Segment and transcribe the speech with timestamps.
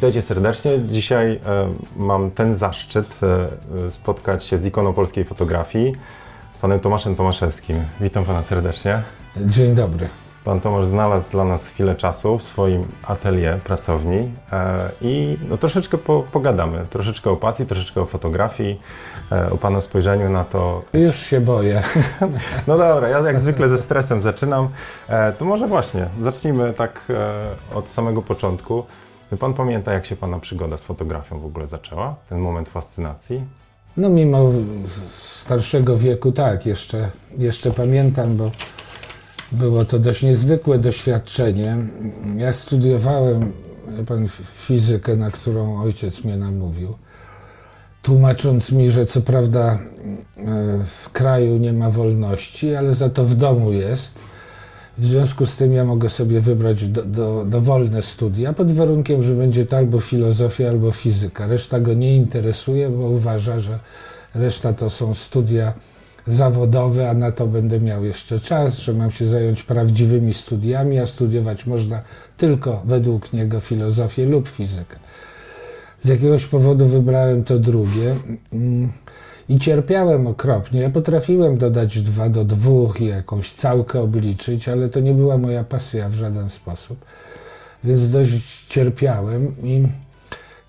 [0.00, 0.78] Witajcie serdecznie.
[0.78, 1.40] Dzisiaj e,
[1.96, 5.92] mam ten zaszczyt e, spotkać się z ikoną polskiej fotografii,
[6.62, 7.76] panem Tomaszem Tomaszewskim.
[8.00, 9.02] Witam pana serdecznie.
[9.36, 10.08] Dzień dobry.
[10.44, 15.98] Pan Tomasz znalazł dla nas chwilę czasu w swoim atelier, pracowni e, i no, troszeczkę
[15.98, 18.80] po, pogadamy, troszeczkę o pasji, troszeczkę o fotografii,
[19.50, 20.82] o Pana spojrzeniu na to.
[20.92, 21.82] Już się boję.
[22.66, 24.68] No dobra, ja jak zwykle ze stresem zaczynam.
[25.38, 27.06] To może właśnie, zacznijmy tak
[27.74, 28.84] od samego początku.
[29.38, 32.16] Pan pamięta, jak się Pana przygoda z fotografią w ogóle zaczęła?
[32.28, 33.44] Ten moment fascynacji?
[33.96, 34.52] No mimo
[35.18, 38.50] starszego wieku tak, jeszcze, jeszcze pamiętam, bo
[39.52, 41.76] było to dość niezwykłe doświadczenie.
[42.36, 43.52] Ja studiowałem
[44.06, 46.94] pan, fizykę, na którą ojciec mnie namówił,
[48.02, 49.78] tłumacząc mi, że co prawda e,
[50.84, 54.18] w kraju nie ma wolności, ale za to w domu jest.
[54.98, 59.34] W związku z tym ja mogę sobie wybrać do, do, dowolne studia, pod warunkiem, że
[59.34, 61.46] będzie to albo filozofia, albo fizyka.
[61.46, 63.80] Reszta go nie interesuje, bo uważa, że
[64.34, 65.72] reszta to są studia
[66.26, 71.06] zawodowe, a na to będę miał jeszcze czas, że mam się zająć prawdziwymi studiami, a
[71.06, 72.02] studiować można
[72.36, 74.96] tylko według niego filozofię lub fizykę.
[76.00, 78.14] Z jakiegoś powodu wybrałem to drugie
[78.52, 78.92] mm,
[79.50, 80.80] i cierpiałem okropnie.
[80.80, 85.64] Ja potrafiłem dodać dwa do dwóch i jakąś całkę obliczyć, ale to nie była moja
[85.64, 87.04] pasja w żaden sposób.
[87.84, 89.86] Więc dość cierpiałem i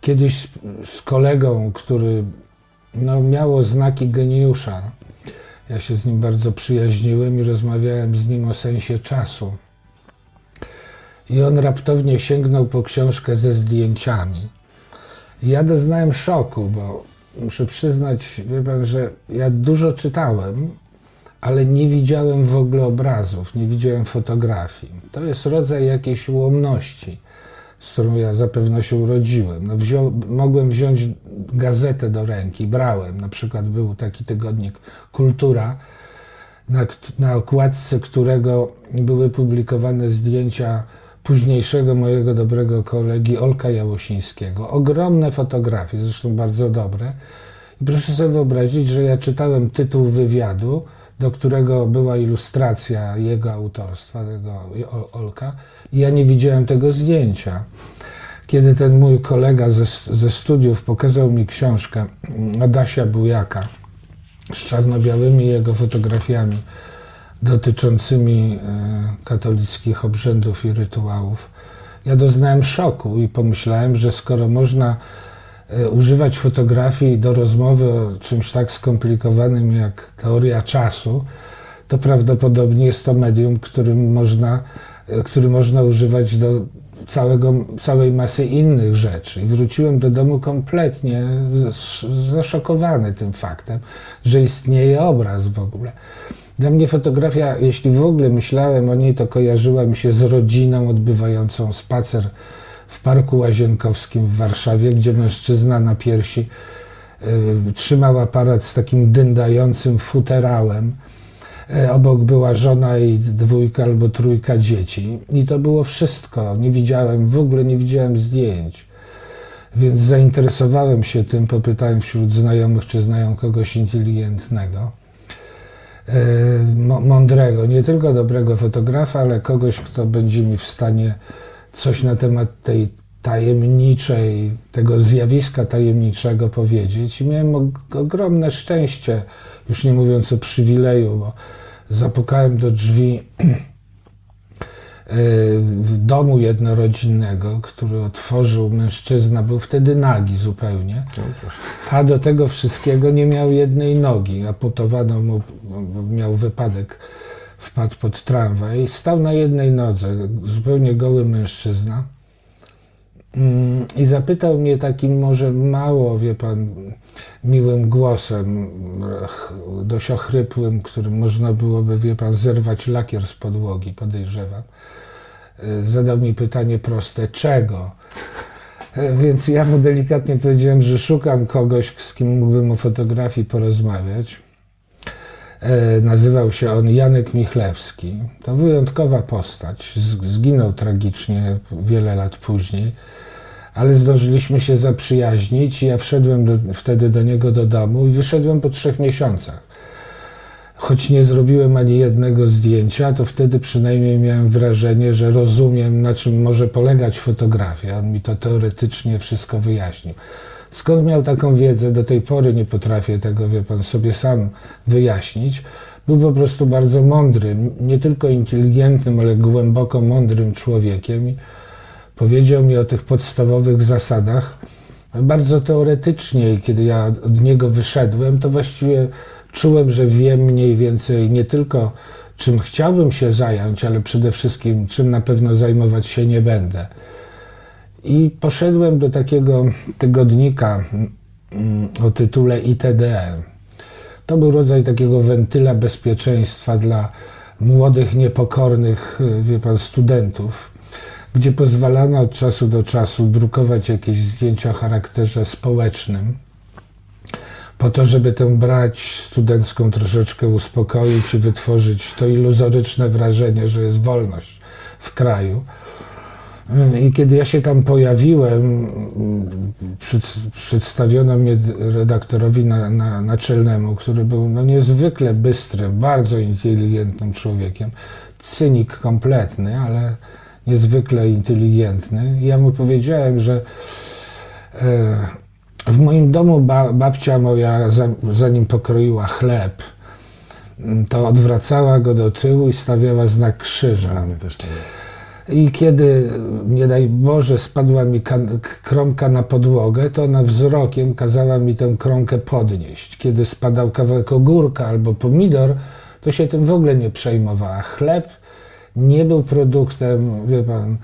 [0.01, 0.47] kiedyś
[0.85, 2.23] z, kolegą, który
[2.93, 4.91] no, miał znaki geniusza,
[5.69, 9.53] ja się z nim bardzo przyjaźniłem i rozmawiałem z nim o sensie czasu.
[11.29, 14.49] I on raptownie sięgnął po książkę ze zdjęciami.
[15.43, 20.69] Ja doznałem szoku, bo muszę przyznać, wie pan, że ja dużo czytałem,
[21.41, 24.93] ale nie widziałem w ogóle obrazów, nie widziałem fotografii.
[25.11, 27.17] To jest rodzaj jakiejś ułomności
[27.81, 29.67] z którą ja zapewne się urodziłem.
[29.67, 29.75] No
[30.27, 31.09] mogłem wziąć
[31.53, 33.21] gazetę do ręki, brałem.
[33.21, 34.79] Na przykład był taki tygodnik
[35.11, 35.77] Kultura,
[36.69, 36.85] na,
[37.19, 40.83] na okładce którego były publikowane zdjęcia
[41.23, 44.69] późniejszego mojego dobrego kolegi Olka Jałosińskiego.
[44.69, 47.13] Ogromne fotografie, zresztą bardzo dobre.
[47.81, 50.83] I proszę sobie wyobrazić, że ja czytałem tytuł wywiadu,
[51.19, 54.59] do którego była ilustracja jego autorstwa, tego
[55.11, 55.55] Olka,
[55.93, 57.63] i ja nie widziałem tego zdjęcia.
[58.47, 62.05] Kiedy ten mój kolega ze, ze studiów pokazał mi książkę
[62.61, 63.67] Adasia Bujaka
[64.53, 66.57] z czarno-białymi jego fotografiami
[67.41, 71.49] dotyczącymi e, katolickich obrzędów i rytuałów,
[72.05, 74.95] ja doznałem szoku i pomyślałem, że skoro można
[75.71, 81.25] E, używać fotografii do rozmowy o czymś tak skomplikowanym jak teoria czasu,
[81.87, 84.63] to prawdopodobnie jest to medium, którym można,
[85.07, 86.47] e, który można używać do
[87.07, 89.41] całego, całej masy innych rzeczy.
[89.41, 91.23] I wróciłem do domu kompletnie
[92.31, 93.79] zaszokowany tym faktem,
[94.25, 95.91] że istnieje obraz w ogóle.
[96.61, 100.89] Dla mnie fotografia, jeśli w ogóle myślałem o niej, to kojarzyła mi się z rodziną
[100.89, 102.29] odbywającą spacer
[102.87, 106.47] w Parku Łazienkowskim w Warszawie, gdzie mężczyzna na piersi
[107.69, 110.95] y, trzymał aparat z takim dyndającym futerałem.
[111.75, 115.19] Y, obok była żona i dwójka albo trójka dzieci.
[115.33, 116.55] I to było wszystko.
[116.57, 118.87] Nie widziałem, w ogóle nie widziałem zdjęć.
[119.75, 125.00] Więc zainteresowałem się tym, popytałem wśród znajomych, czy znają kogoś inteligentnego,
[127.01, 131.15] mądrego, nie tylko dobrego fotografa, ale kogoś, kto będzie mi w stanie
[131.73, 132.89] coś na temat tej
[133.21, 137.21] tajemniczej, tego zjawiska tajemniczego powiedzieć.
[137.21, 139.23] I miałem ogromne szczęście,
[139.69, 141.33] już nie mówiąc o przywileju, bo
[141.89, 143.23] zapukałem do drzwi
[145.97, 151.05] domu jednorodzinnego, który otworzył mężczyzna, był wtedy nagi zupełnie,
[151.91, 154.47] a do tego wszystkiego nie miał jednej nogi.
[154.47, 155.41] Amputowano mu,
[156.09, 156.99] miał wypadek
[157.57, 160.07] wpadł pod tramwaj, stał na jednej nodze,
[160.43, 162.03] zupełnie goły mężczyzna
[163.97, 166.67] i zapytał mnie takim może mało, wie pan,
[167.43, 168.69] miłym głosem,
[169.83, 174.63] dość ochrypłym, którym można byłoby, wie pan, zerwać lakier z podłogi, podejrzewam.
[175.59, 177.91] E, zadał mi pytanie proste, czego?
[178.95, 184.39] E, więc ja mu delikatnie powiedziałem, że szukam kogoś, z kim mógłbym o fotografii porozmawiać.
[185.59, 188.19] E, nazywał się on Janek Michlewski.
[188.43, 189.99] To wyjątkowa postać.
[190.21, 192.91] Zginął tragicznie wiele lat później,
[193.81, 198.61] ale zdążyliśmy się zaprzyjaźnić i ja wszedłem do, wtedy do niego do domu i wyszedłem
[198.61, 199.59] po trzech miesiącach.
[200.75, 206.41] choć nie zrobiłem ani jednego zdjęcia, to wtedy przynajmniej miałem wrażenie, że rozumiem, na czym
[206.41, 207.99] może polegać fotografia.
[207.99, 210.13] On mi to teoretycznie wszystko wyjaśnił.
[210.71, 211.91] Skąd miał taką wiedzę?
[211.91, 214.49] Do tej pory nie potrafię tego, wie pan, sobie sam
[214.87, 215.63] wyjaśnić.
[216.07, 221.35] Był po prostu bardzo mądrym, nie tylko inteligentnym, ale głęboko mądrym człowiekiem.
[222.21, 224.57] Powiedział mi o tych podstawowych zasadach.
[225.15, 229.07] Bardzo teoretycznie, kiedy ja od niego wyszedłem, to właściwie
[229.51, 231.91] czułem, że wiem mniej więcej nie tylko
[232.37, 236.87] czym chciałbym się zająć, ale przede wszystkim czym na pewno zajmować się nie będę.
[238.03, 239.65] I poszedłem do takiego
[239.97, 240.83] tygodnika
[241.51, 243.33] mm, o tytule ITD.
[244.25, 247.11] To był rodzaj takiego wentyla bezpieczeństwa dla
[247.59, 250.70] młodych, niepokornych, wie pan, studentów,
[251.35, 256.35] gdzie pozwalano od czasu do czasu drukować jakieś zdjęcia o charakterze społecznym
[257.81, 264.01] po to, żeby tę brać studencką troszeczkę uspokoić i wytworzyć to iluzoryczne wrażenie, że jest
[264.01, 264.61] wolność
[264.99, 265.63] w kraju.
[267.01, 268.87] I kiedy ja się tam pojawiłem,
[269.99, 277.91] przed, przedstawiono mnie redaktorowi na, na, naczelnemu, który był no, niezwykle bystrym, bardzo inteligentnym człowiekiem.
[278.39, 280.15] Cynik kompletny, ale
[280.67, 282.37] niezwykle inteligentny.
[282.41, 283.61] I ja mu powiedziałem, że
[284.81, 284.81] e,
[285.87, 287.89] w moim domu ba, babcia moja,
[288.31, 289.83] zanim pokroiła chleb,
[291.09, 294.25] to odwracała go do tyłu i stawiała znak krzyża.
[295.49, 296.29] I kiedy,
[296.67, 298.21] nie daj Boże, spadła mi
[298.83, 303.17] kromka na podłogę, to ona wzrokiem kazała mi tę kromkę podnieść.
[303.17, 305.75] Kiedy spadał kawałek ogórka albo pomidor,
[306.21, 307.81] to się tym w ogóle nie przejmowała.
[307.81, 308.27] Chleb
[308.95, 310.97] nie był produktem, wie pan...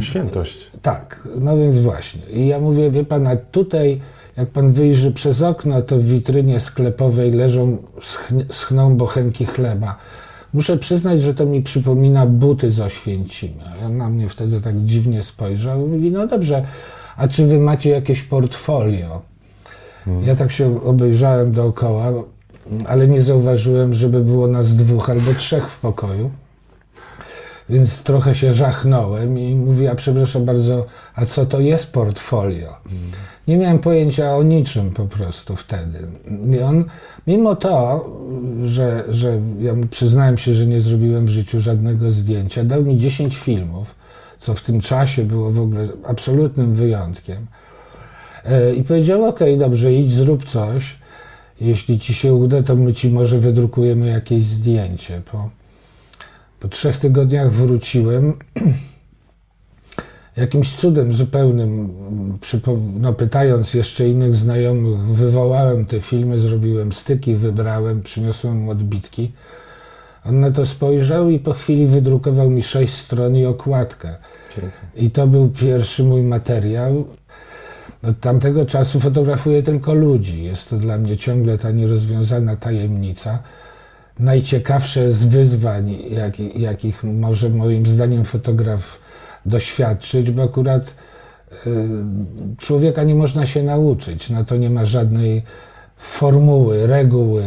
[0.00, 0.70] Świętość.
[0.82, 2.22] Tak, no więc właśnie.
[2.30, 4.00] I ja mówię, wie pan, a tutaj
[4.36, 7.76] jak pan wyjrzy przez okno, to w witrynie sklepowej leżą,
[8.50, 9.96] schną bochenki chleba.
[10.52, 13.64] Muszę przyznać, że to mi przypomina buty z Oświęcima.
[13.86, 16.66] On na mnie wtedy tak dziwnie spojrzał i mówi, no dobrze,
[17.16, 19.22] a czy wy macie jakieś portfolio?
[20.04, 20.24] Hmm.
[20.24, 22.12] Ja tak się obejrzałem dookoła,
[22.86, 26.30] ale nie zauważyłem, żeby było nas dwóch albo trzech w pokoju.
[27.68, 32.76] Więc trochę się żachnąłem i mówię, a przepraszam bardzo, a co to jest portfolio?
[33.48, 35.98] Nie miałem pojęcia o niczym po prostu wtedy.
[36.56, 36.84] I on,
[37.26, 38.06] mimo to,
[38.64, 43.36] że, że ja przyznałem się, że nie zrobiłem w życiu żadnego zdjęcia, dał mi 10
[43.36, 43.94] filmów,
[44.38, 47.46] co w tym czasie było w ogóle absolutnym wyjątkiem.
[48.44, 50.96] E, I powiedział, ok, dobrze, idź, zrób coś.
[51.60, 55.22] Jeśli ci się uda, to my ci może wydrukujemy jakieś zdjęcie.
[55.32, 55.50] Po,
[56.64, 58.34] po trzech tygodniach wróciłem
[60.36, 61.94] jakimś cudem zupełnym,
[63.00, 69.32] no, pytając jeszcze innych znajomych, wywołałem te filmy, zrobiłem styki, wybrałem, przyniosłem mu odbitki.
[70.24, 74.16] On na to spojrzał i po chwili wydrukował mi sześć stron i okładkę.
[74.96, 77.04] I to był pierwszy mój materiał.
[78.02, 80.44] Od tamtego czasu fotografuję tylko ludzi.
[80.44, 83.42] Jest to dla mnie ciągle ta nierozwiązana tajemnica.
[84.18, 89.00] Najciekawsze z wyzwań, jak, jakich może moim zdaniem fotograf
[89.46, 90.94] doświadczyć, bo akurat
[91.66, 91.86] y,
[92.58, 94.30] człowieka nie można się nauczyć.
[94.30, 95.42] Na to nie ma żadnej
[95.96, 97.42] formuły, reguły.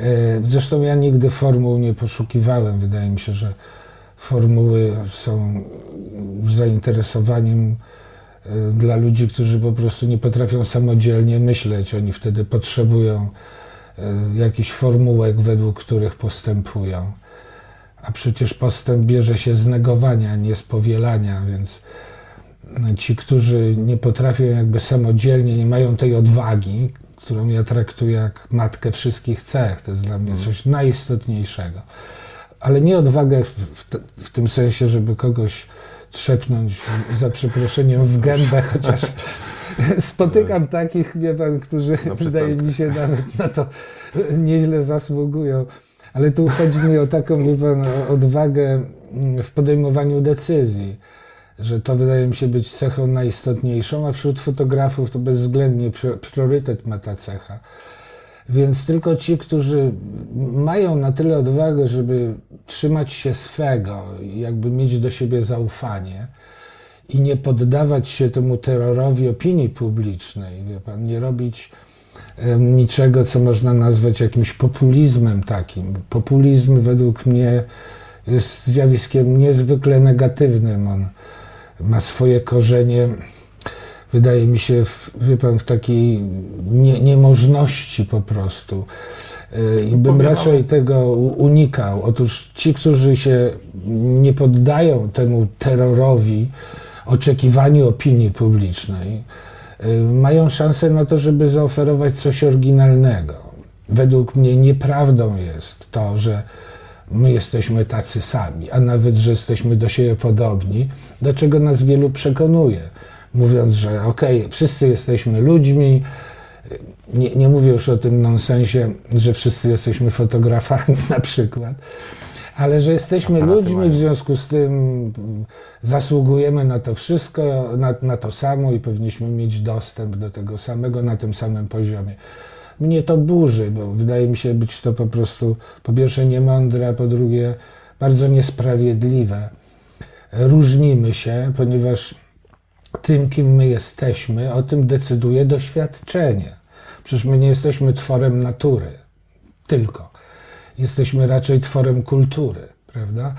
[0.00, 2.78] Y, zresztą ja nigdy formuł nie poszukiwałem.
[2.78, 3.54] Wydaje mi się, że
[4.16, 5.64] formuły są
[6.46, 7.76] zainteresowaniem
[8.46, 11.94] y, dla ludzi, którzy po prostu nie potrafią samodzielnie myśleć.
[11.94, 13.28] Oni wtedy potrzebują
[14.34, 17.12] jakichś formułek, według których postępują.
[18.02, 21.82] A przecież postęp bierze się z negowania, nie z powielania, więc
[22.98, 28.92] ci, którzy nie potrafią jakby samodzielnie, nie mają tej odwagi, którą ja traktuję jak matkę
[28.92, 31.82] wszystkich cech, to jest dla mnie coś najistotniejszego.
[32.60, 33.84] Ale nie odwagę w,
[34.16, 35.66] w tym sensie, żeby kogoś
[36.10, 36.80] trzepnąć
[37.14, 39.00] za przeproszeniem w gębę, chociaż
[39.98, 43.66] spotykam takich, wie pan, którzy wydaje mi się nawet na to
[44.46, 45.66] nieźle zasługują.
[46.12, 48.82] Ale tu chodzi mi o taką pan, odwagę
[49.12, 50.96] mm, w podejmowaniu decyzji,
[51.58, 56.98] że to wydaje mi się być cechą najistotniejszą, a wśród fotografów to bezwzględnie priorytet ma
[56.98, 57.60] ta cecha.
[58.48, 59.92] Więc tylko ci, którzy
[60.52, 62.34] mają na tyle odwagę, żeby
[62.66, 66.28] trzymać się swego, jakby mieć do siebie zaufanie
[67.14, 71.70] i nie poddawać się temu terrorowi opinii publicznej, wie pan, nie robić
[72.58, 75.94] niczego, co można nazwać jakimś populizmem takim.
[76.10, 77.64] Populizm według mnie
[78.26, 80.88] jest zjawiskiem niezwykle negatywnym.
[80.88, 81.08] On
[81.80, 83.08] ma swoje korzenie
[84.12, 86.20] wydaje mi się, w, wie pan, w takiej
[86.70, 88.84] nie, niemożności po prostu.
[89.56, 92.02] Y, I bym raczej tego unikał.
[92.02, 93.50] Otóż ci, którzy się
[94.20, 96.48] nie poddają temu terrorowi,
[97.06, 99.22] oczekiwaniu opinii publicznej,
[99.84, 103.34] y, mają szansę na to, żeby zaoferować coś oryginalnego.
[103.88, 106.42] Według mnie nieprawdą jest to, że
[107.10, 110.88] my jesteśmy tacy sami, a nawet, że jesteśmy do siebie podobni,
[111.22, 112.80] do czego nas wielu przekonuje,
[113.34, 116.02] mówiąc, że okej, okay, wszyscy jesteśmy ludźmi,
[117.14, 121.74] nie, nie mówię już o tym nonsensie, że wszyscy jesteśmy fotografami na przykład,
[122.56, 125.12] ale że jesteśmy ludźmi, w związku z tym
[125.82, 127.42] zasługujemy na to wszystko,
[127.76, 132.14] na, na to samo i powinniśmy mieć dostęp do tego samego na tym samym poziomie.
[132.80, 136.92] Mnie to burzy, bo wydaje mi się być to po prostu po pierwsze niemądre, a
[136.92, 137.54] po drugie
[137.98, 139.50] bardzo niesprawiedliwe.
[140.32, 142.14] Różnimy się, ponieważ
[143.02, 146.56] tym, kim my jesteśmy, o tym decyduje doświadczenie.
[147.04, 148.92] Przecież my nie jesteśmy tworem natury,
[149.66, 150.09] tylko.
[150.80, 153.34] Jesteśmy raczej tworem kultury, prawda?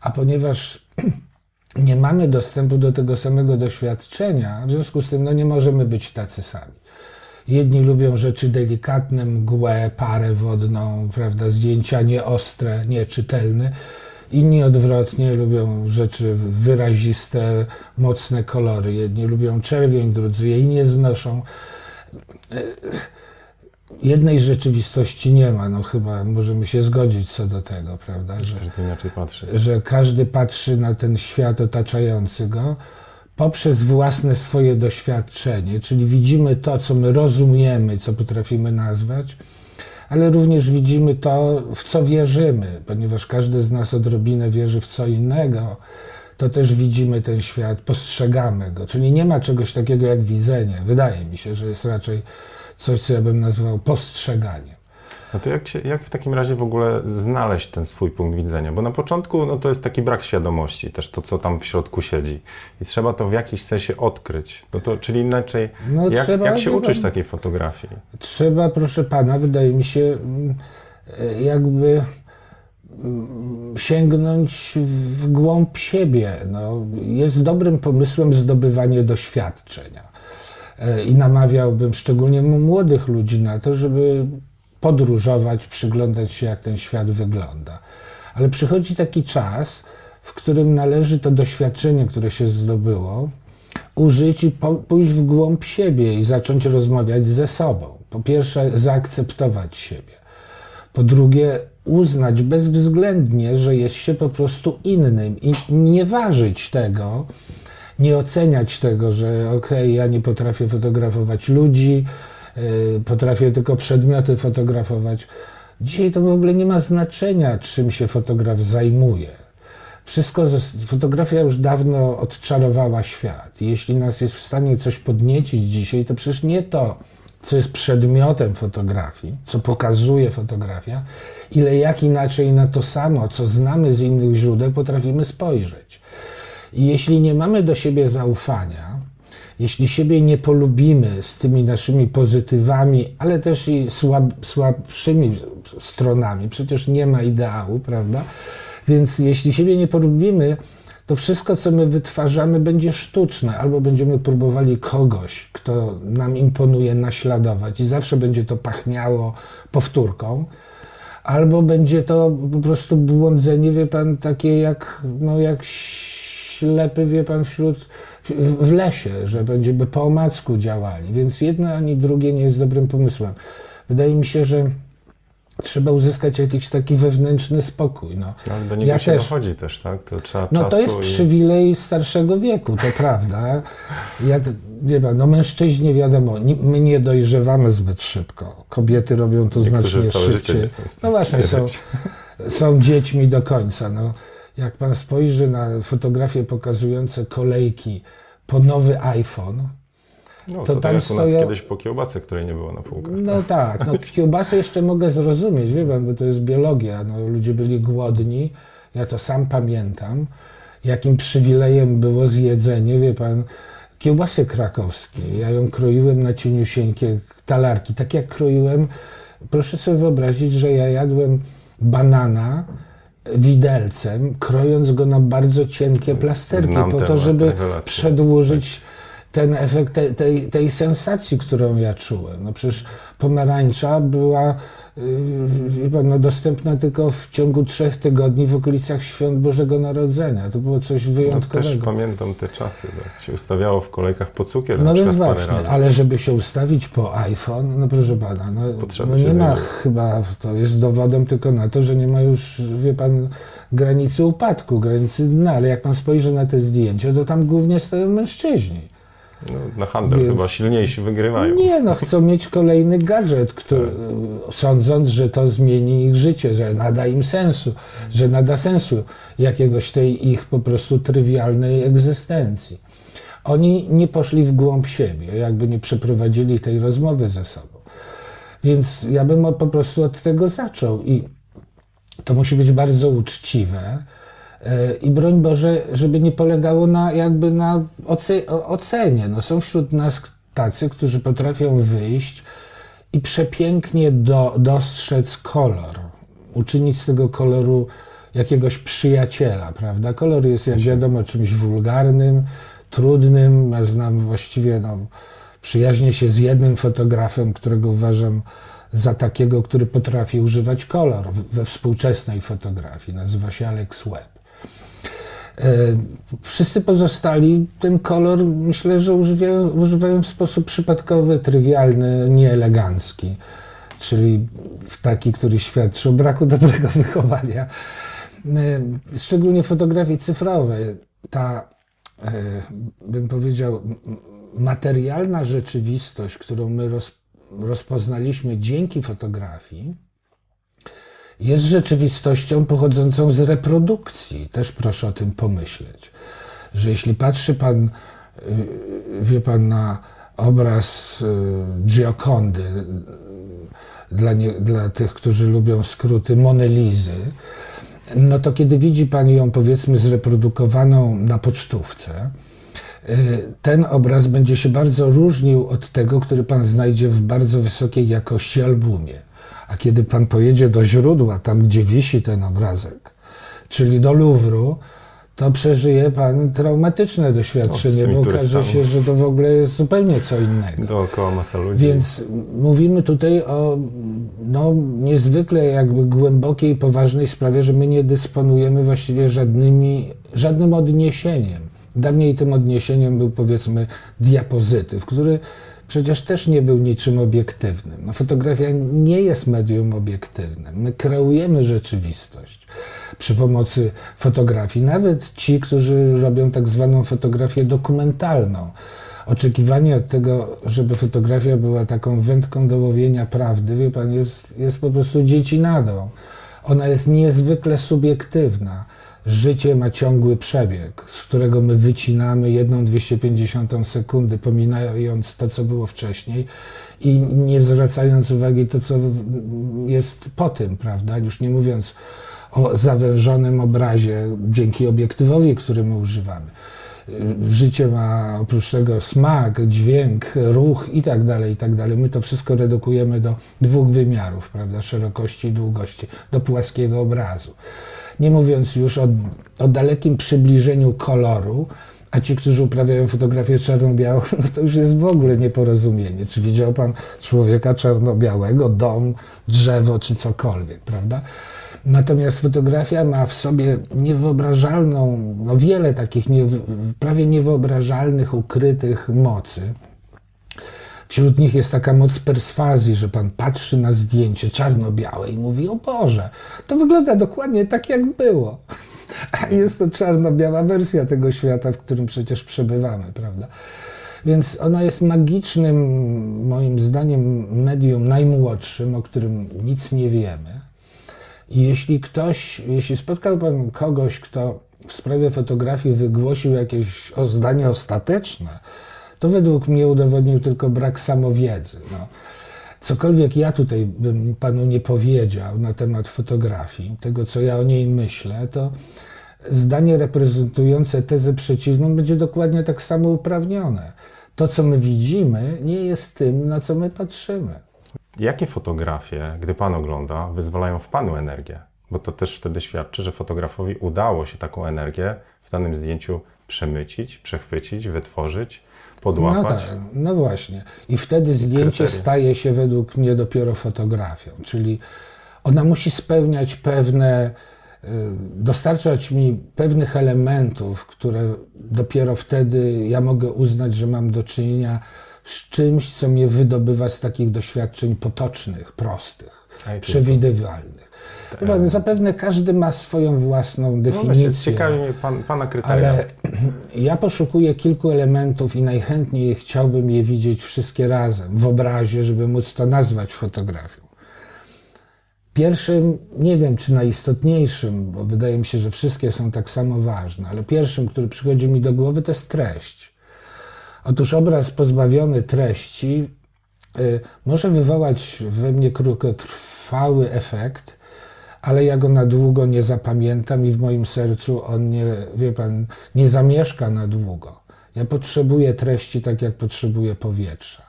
[0.00, 0.86] A ponieważ
[1.88, 6.10] nie mamy dostępu do tego samego doświadczenia, w związku z tym no, nie możemy być
[6.10, 6.72] tacy sami.
[7.48, 13.72] Jedni lubią rzeczy delikatne, mgłę, parę wodną, prawda, zdjęcia nieostre, nieczytelne.
[14.32, 17.66] Inni odwrotnie lubią rzeczy wyraziste,
[17.98, 18.94] mocne kolory.
[18.94, 21.42] Jedni lubią czerwień, drudzy jej nie znoszą.
[24.02, 28.38] Jednej rzeczywistości nie ma, no chyba możemy się zgodzić co do tego, prawda?
[28.38, 29.58] Że każdy inaczej patrzy.
[29.58, 32.76] Że każdy patrzy na ten świat otaczający go
[33.36, 39.36] poprzez własne swoje doświadczenie, czyli widzimy to, co my rozumiemy, co potrafimy nazwać,
[40.08, 45.06] ale również widzimy to, w co wierzymy, ponieważ każdy z nas odrobinę wierzy w co
[45.06, 45.76] innego,
[46.36, 48.86] to też widzimy ten świat, postrzegamy go.
[48.86, 50.82] Czyli nie ma czegoś takiego jak widzenie.
[50.84, 52.22] Wydaje mi się, że jest raczej
[52.76, 54.74] coś, co ja bym nazwał postrzeganiem.
[55.34, 58.72] No to jak, się, jak w takim razie w ogóle znaleźć ten swój punkt widzenia?
[58.72, 62.02] Bo na początku no to jest taki brak świadomości, też to, co tam w środku
[62.02, 62.40] siedzi.
[62.80, 64.66] I trzeba to w jakiś sensie odkryć.
[64.74, 67.92] No to, czyli inaczej, no, jak, trzeba, jak się uczyć takiej fotografii?
[68.18, 70.54] Trzeba, proszę pana, wydaje mi się, mm,
[71.40, 72.04] jakby
[73.04, 76.40] mm, sięgnąć w głąb siebie.
[76.46, 80.13] No, jest dobrym pomysłem zdobywanie doświadczenia.
[80.78, 84.26] E, I namawiałbym szczególnie młodych ludzi na to, żeby
[84.80, 87.78] podróżować, przyglądać się, jak ten świat wygląda.
[88.34, 89.84] Ale przychodzi taki czas,
[90.22, 93.28] w którym należy to doświadczenie, które się zdobyło,
[93.94, 94.52] użyć i
[94.88, 97.86] pójść w głąb siebie i zacząć rozmawiać ze sobą.
[98.10, 100.14] Po pierwsze, zaakceptować siebie.
[100.92, 107.26] Po drugie, uznać bezwzględnie, że jest się po prostu innym i nie ważyć tego,
[107.98, 112.04] nie oceniać tego, że okej, okay, ja nie potrafię fotografować ludzi,
[112.56, 115.28] yy, potrafię tylko przedmioty fotografować.
[115.80, 119.30] Dzisiaj to w ogóle nie ma znaczenia, czym się fotograf zajmuje.
[120.04, 120.44] Wszystko,
[120.86, 123.60] fotografia już dawno odczarowała świat.
[123.60, 126.98] Jeśli nas jest w stanie coś podniecić dzisiaj, to przecież nie to,
[127.42, 131.02] co jest przedmiotem fotografii, co pokazuje fotografia,
[131.50, 136.00] ile jak inaczej na to samo, co znamy z innych źródeł, potrafimy spojrzeć.
[136.74, 139.00] I jeśli nie mamy do siebie zaufania,
[139.58, 145.36] jeśli siebie nie polubimy z tymi naszymi pozytywami, ale też i słab, słabszymi
[145.78, 148.24] stronami, przecież nie ma ideału, prawda?
[148.88, 150.56] Więc jeśli siebie nie polubimy,
[151.06, 157.80] to wszystko, co my wytwarzamy, będzie sztuczne, albo będziemy próbowali kogoś, kto nam imponuje, naśladować,
[157.80, 159.34] i zawsze będzie to pachniało
[159.72, 160.44] powtórką,
[161.24, 165.62] albo będzie to po prostu błądzenie, wie pan, takie jak, no jak
[166.54, 167.88] ślepy, wie pan, wśród,
[168.60, 171.12] w lesie, że będziemy po omacku działali.
[171.12, 173.34] Więc jedno ani drugie nie jest dobrym pomysłem.
[173.88, 174.70] Wydaje mi się, że
[175.62, 178.16] trzeba uzyskać jakiś taki wewnętrzny spokój.
[178.16, 180.02] No, no do niego ja się też, dochodzi też, tak?
[180.02, 181.00] To trzeba no to jest i...
[181.00, 183.62] przywilej starszego wieku, to prawda.
[184.26, 184.40] Ja,
[184.82, 188.64] wie pan, no mężczyźni wiadomo, my nie dojrzewamy zbyt szybko.
[188.68, 190.68] Kobiety robią to Niektórzy znacznie szybciej.
[191.02, 191.66] No właśnie, są,
[192.48, 193.88] są dziećmi do końca.
[193.88, 194.14] No.
[194.56, 198.02] Jak pan spojrzy na fotografie pokazujące kolejki
[198.46, 199.68] po nowy iPhone,
[200.48, 201.40] no, to, to tam stoją...
[201.40, 203.14] kiedyś po kiełbasy, której nie było na półkach.
[203.22, 207.04] No tak, tak no kiełbasę jeszcze mogę zrozumieć, wie pan, bo to jest biologia.
[207.04, 208.52] No, ludzie byli głodni,
[208.94, 210.26] ja to sam pamiętam,
[210.84, 213.44] jakim przywilejem było zjedzenie, wie pan,
[213.98, 215.38] kiełbasy krakowskiej.
[215.38, 218.88] Ja ją kroiłem na cieniusieńkie talarki, tak jak kroiłem,
[219.50, 221.40] proszę sobie wyobrazić, że ja jadłem
[221.80, 222.64] banana,
[223.36, 227.52] widelcem, krojąc go na bardzo cienkie plasterki, Znam po to, żeby
[227.84, 228.80] przedłużyć
[229.32, 232.44] ten efekt tej, tej, tej sensacji, którą ja czułem.
[232.44, 232.84] No przecież
[233.18, 234.54] pomarańcza była
[235.92, 240.50] pan, no, dostępna tylko w ciągu trzech tygodni w okolicach świąt Bożego Narodzenia.
[240.50, 241.68] To było coś wyjątkowego.
[241.68, 245.38] No też pamiętam te czasy, jak się ustawiało w kolejkach po cukier No więc przykład
[245.38, 248.60] właśnie, ale żeby się ustawić po iPhone, no proszę pana, no,
[249.08, 252.94] no nie ma chyba, to jest dowodem tylko na to, że nie ma już, wie
[252.94, 253.28] pan,
[253.72, 258.08] granicy upadku, granicy dna, ale jak pan spojrzy na te zdjęcia, to tam głównie stoją
[258.10, 258.93] mężczyźni.
[259.52, 261.54] No, na handel Więc- chyba silniejsi wygrywają.
[261.54, 263.90] Nie, no chcą mieć kolejny gadżet, który,
[264.50, 267.74] sądząc, że to zmieni ich życie, że nada im sensu,
[268.10, 269.04] że nada sensu
[269.38, 272.80] jakiegoś tej ich po prostu trywialnej egzystencji.
[273.44, 277.78] Oni nie poszli w głąb siebie, jakby nie przeprowadzili tej rozmowy ze sobą.
[278.64, 281.24] Więc ja bym po prostu od tego zaczął i
[282.24, 284.04] to musi być bardzo uczciwe.
[284.62, 287.84] E, I broń Boże, żeby nie polegało na jakby na
[288.66, 289.28] ocenie.
[289.28, 290.22] No są wśród nas
[290.54, 292.44] tacy, którzy potrafią wyjść
[293.12, 296.00] i przepięknie do, dostrzec kolor,
[296.54, 297.86] uczynić z tego koloru
[298.34, 300.12] jakiegoś przyjaciela, prawda?
[300.12, 302.44] Kolor jest, jak wiadomo, czymś wulgarnym,
[302.90, 303.72] trudnym.
[303.72, 304.98] Ja znam właściwie, no,
[305.62, 308.42] przyjaźnię się z jednym fotografem, którego uważam
[308.92, 313.16] za takiego, który potrafi używać kolor we współczesnej fotografii.
[313.16, 314.33] Nazywa się Alex Webb.
[315.58, 315.96] E,
[316.42, 323.36] Wszyscy pozostali ten kolor myślę, że używają, używają w sposób przypadkowy, trywialny, nieelegancki,
[323.98, 324.48] czyli
[324.88, 327.66] w taki, który świadczy o braku dobrego wychowania.
[328.46, 328.80] E,
[329.18, 330.96] Szczególnie fotografii cyfrowej.
[331.30, 331.68] Ta,
[332.22, 332.32] e,
[333.08, 333.82] bym powiedział,
[334.54, 337.18] materialna rzeczywistość, którą my roz,
[337.60, 339.94] rozpoznaliśmy dzięki fotografii,
[341.40, 344.48] jest rzeczywistością pochodzącą z reprodukcji.
[344.48, 346.10] Też proszę o tym pomyśleć.
[346.74, 347.90] Że jeśli patrzy pan, y,
[349.22, 349.98] wie pan, na
[350.36, 351.26] obraz y,
[351.86, 352.84] Giocondy, y,
[354.14, 357.12] dla, nie, dla tych, którzy lubią skróty Monelizy,
[358.16, 362.30] no to kiedy widzi pan ją, powiedzmy, zreprodukowaną na pocztówce,
[363.62, 368.62] ten obraz będzie się bardzo różnił od tego, który pan znajdzie w bardzo wysokiej jakości
[368.62, 369.22] albumie.
[369.68, 373.10] A kiedy pan pojedzie do źródła, tam gdzie wisi ten obrazek,
[373.68, 374.78] czyli do Luwru,
[375.36, 380.40] to przeżyje pan traumatyczne doświadczenie, bo okaże się, że to w ogóle jest zupełnie co
[380.40, 380.86] innego.
[380.86, 381.86] Dookoła masa ludzi.
[381.86, 382.24] Więc
[382.60, 383.78] mówimy tutaj o
[384.46, 391.62] no, niezwykle jakby głębokiej i poważnej sprawie, że my nie dysponujemy właściwie żadnymi, żadnym odniesieniem.
[391.96, 393.86] Dawniej tym odniesieniem był powiedzmy
[394.20, 395.38] diapozytyw, który
[395.88, 398.00] przecież też nie był niczym obiektywnym.
[398.06, 400.80] No, fotografia nie jest medium obiektywnym.
[400.82, 402.66] My kreujemy rzeczywistość
[403.18, 404.84] przy pomocy fotografii.
[404.86, 408.70] Nawet ci, którzy robią tak zwaną fotografię dokumentalną.
[409.26, 414.80] Oczekiwanie od tego, żeby fotografia była taką wędką do łowienia prawdy, wie pan, jest, jest
[414.80, 416.08] po prostu dziecinadą.
[416.64, 418.84] Ona jest niezwykle subiektywna.
[419.26, 425.86] Życie ma ciągły przebieg, z którego my wycinamy jedną 250 sekundy, pominając to, co było
[425.86, 426.46] wcześniej
[427.00, 428.98] i nie zwracając uwagi to, co
[429.86, 431.18] jest po tym, prawda?
[431.18, 431.94] Już nie mówiąc
[432.52, 436.46] o zawężonym obrazie dzięki obiektywowi, który my używamy.
[437.48, 441.98] Życie ma oprócz tego smak, dźwięk, ruch i tak dalej, i tak dalej.
[441.98, 444.82] My to wszystko redukujemy do dwóch wymiarów, prawda?
[444.82, 447.54] Szerokości i długości, do płaskiego obrazu.
[448.20, 449.08] Nie mówiąc już o,
[449.58, 451.66] o dalekim przybliżeniu koloru,
[452.10, 456.26] a ci, którzy uprawiają fotografię czarno-białą, no to już jest w ogóle nieporozumienie.
[456.26, 459.14] Czy widział pan człowieka czarno-białego, dom,
[459.48, 461.20] drzewo czy cokolwiek, prawda?
[461.86, 466.46] Natomiast fotografia ma w sobie niewyobrażalną, no wiele takich nie,
[466.98, 469.74] prawie niewyobrażalnych, ukrytych mocy.
[471.08, 475.76] Wśród nich jest taka moc perswazji, że pan patrzy na zdjęcie czarno-białe i mówi: O
[475.76, 476.30] Boże,
[476.66, 478.58] to wygląda dokładnie tak, jak było.
[479.42, 483.48] A jest to czarno-biała wersja tego świata, w którym przecież przebywamy, prawda?
[484.26, 485.76] Więc ona jest magicznym,
[486.46, 490.60] moim zdaniem, medium najmłodszym, o którym nic nie wiemy.
[491.48, 498.58] I jeśli ktoś, jeśli spotkał pan kogoś, kto w sprawie fotografii wygłosił jakieś zdanie ostateczne,
[499.24, 501.80] to według mnie udowodnił tylko brak samowiedzy.
[501.92, 502.06] No.
[502.80, 507.86] Cokolwiek ja tutaj bym panu nie powiedział na temat fotografii, tego co ja o niej
[507.86, 508.72] myślę, to
[509.50, 513.92] zdanie reprezentujące tezę przeciwną będzie dokładnie tak samo uprawnione.
[514.36, 517.60] To, co my widzimy, nie jest tym, na co my patrzymy.
[518.18, 521.60] Jakie fotografie, gdy Pan ogląda, wyzwalają w Panu energię?
[521.90, 527.18] Bo to też wtedy świadczy, że fotografowi udało się taką energię w danym zdjęciu przemycić,
[527.18, 528.62] przechwycić, wytworzyć.
[529.04, 529.64] Podłapać.
[529.70, 530.64] No tak, no właśnie.
[530.88, 534.78] I wtedy zdjęcie staje się według mnie dopiero fotografią, czyli
[535.44, 537.30] ona musi spełniać pewne,
[537.84, 537.88] y,
[538.34, 544.80] dostarczać mi pewnych elementów, które dopiero wtedy ja mogę uznać, że mam do czynienia
[545.24, 549.48] z czymś, co mnie wydobywa z takich doświadczeń potocznych, prostych,
[549.80, 550.90] przewidywalnych.
[551.40, 554.52] Wie pan, Zapewne każdy ma swoją własną No właśnie, definicję.
[554.52, 555.90] ciekawi mnie pan, pana kryteria.
[555.90, 556.04] Ale
[556.88, 562.54] ja poszukuję kilku elementów i najchętniej chciałbym je widzieć wszystkie razem w obrazie, żeby móc
[562.54, 563.82] to nazwać fotografią.
[565.34, 570.28] Pierwszym, nie wiem czy najistotniejszym, bo wydaje mi się, że wszystkie są tak samo ważne,
[570.28, 572.94] ale pierwszym, który przychodzi mi do głowy, to jest treść.
[573.84, 576.10] Otóż obraz pozbawiony treści
[576.78, 580.76] y, może wywołać we mnie krótkotrwały efekt,
[581.44, 584.84] ale ja go na długo nie zapamiętam i w moim sercu on nie,
[585.16, 587.40] wie pan, nie zamieszka na długo.
[587.74, 590.62] Ja potrzebuję treści tak, jak potrzebuję powietrza.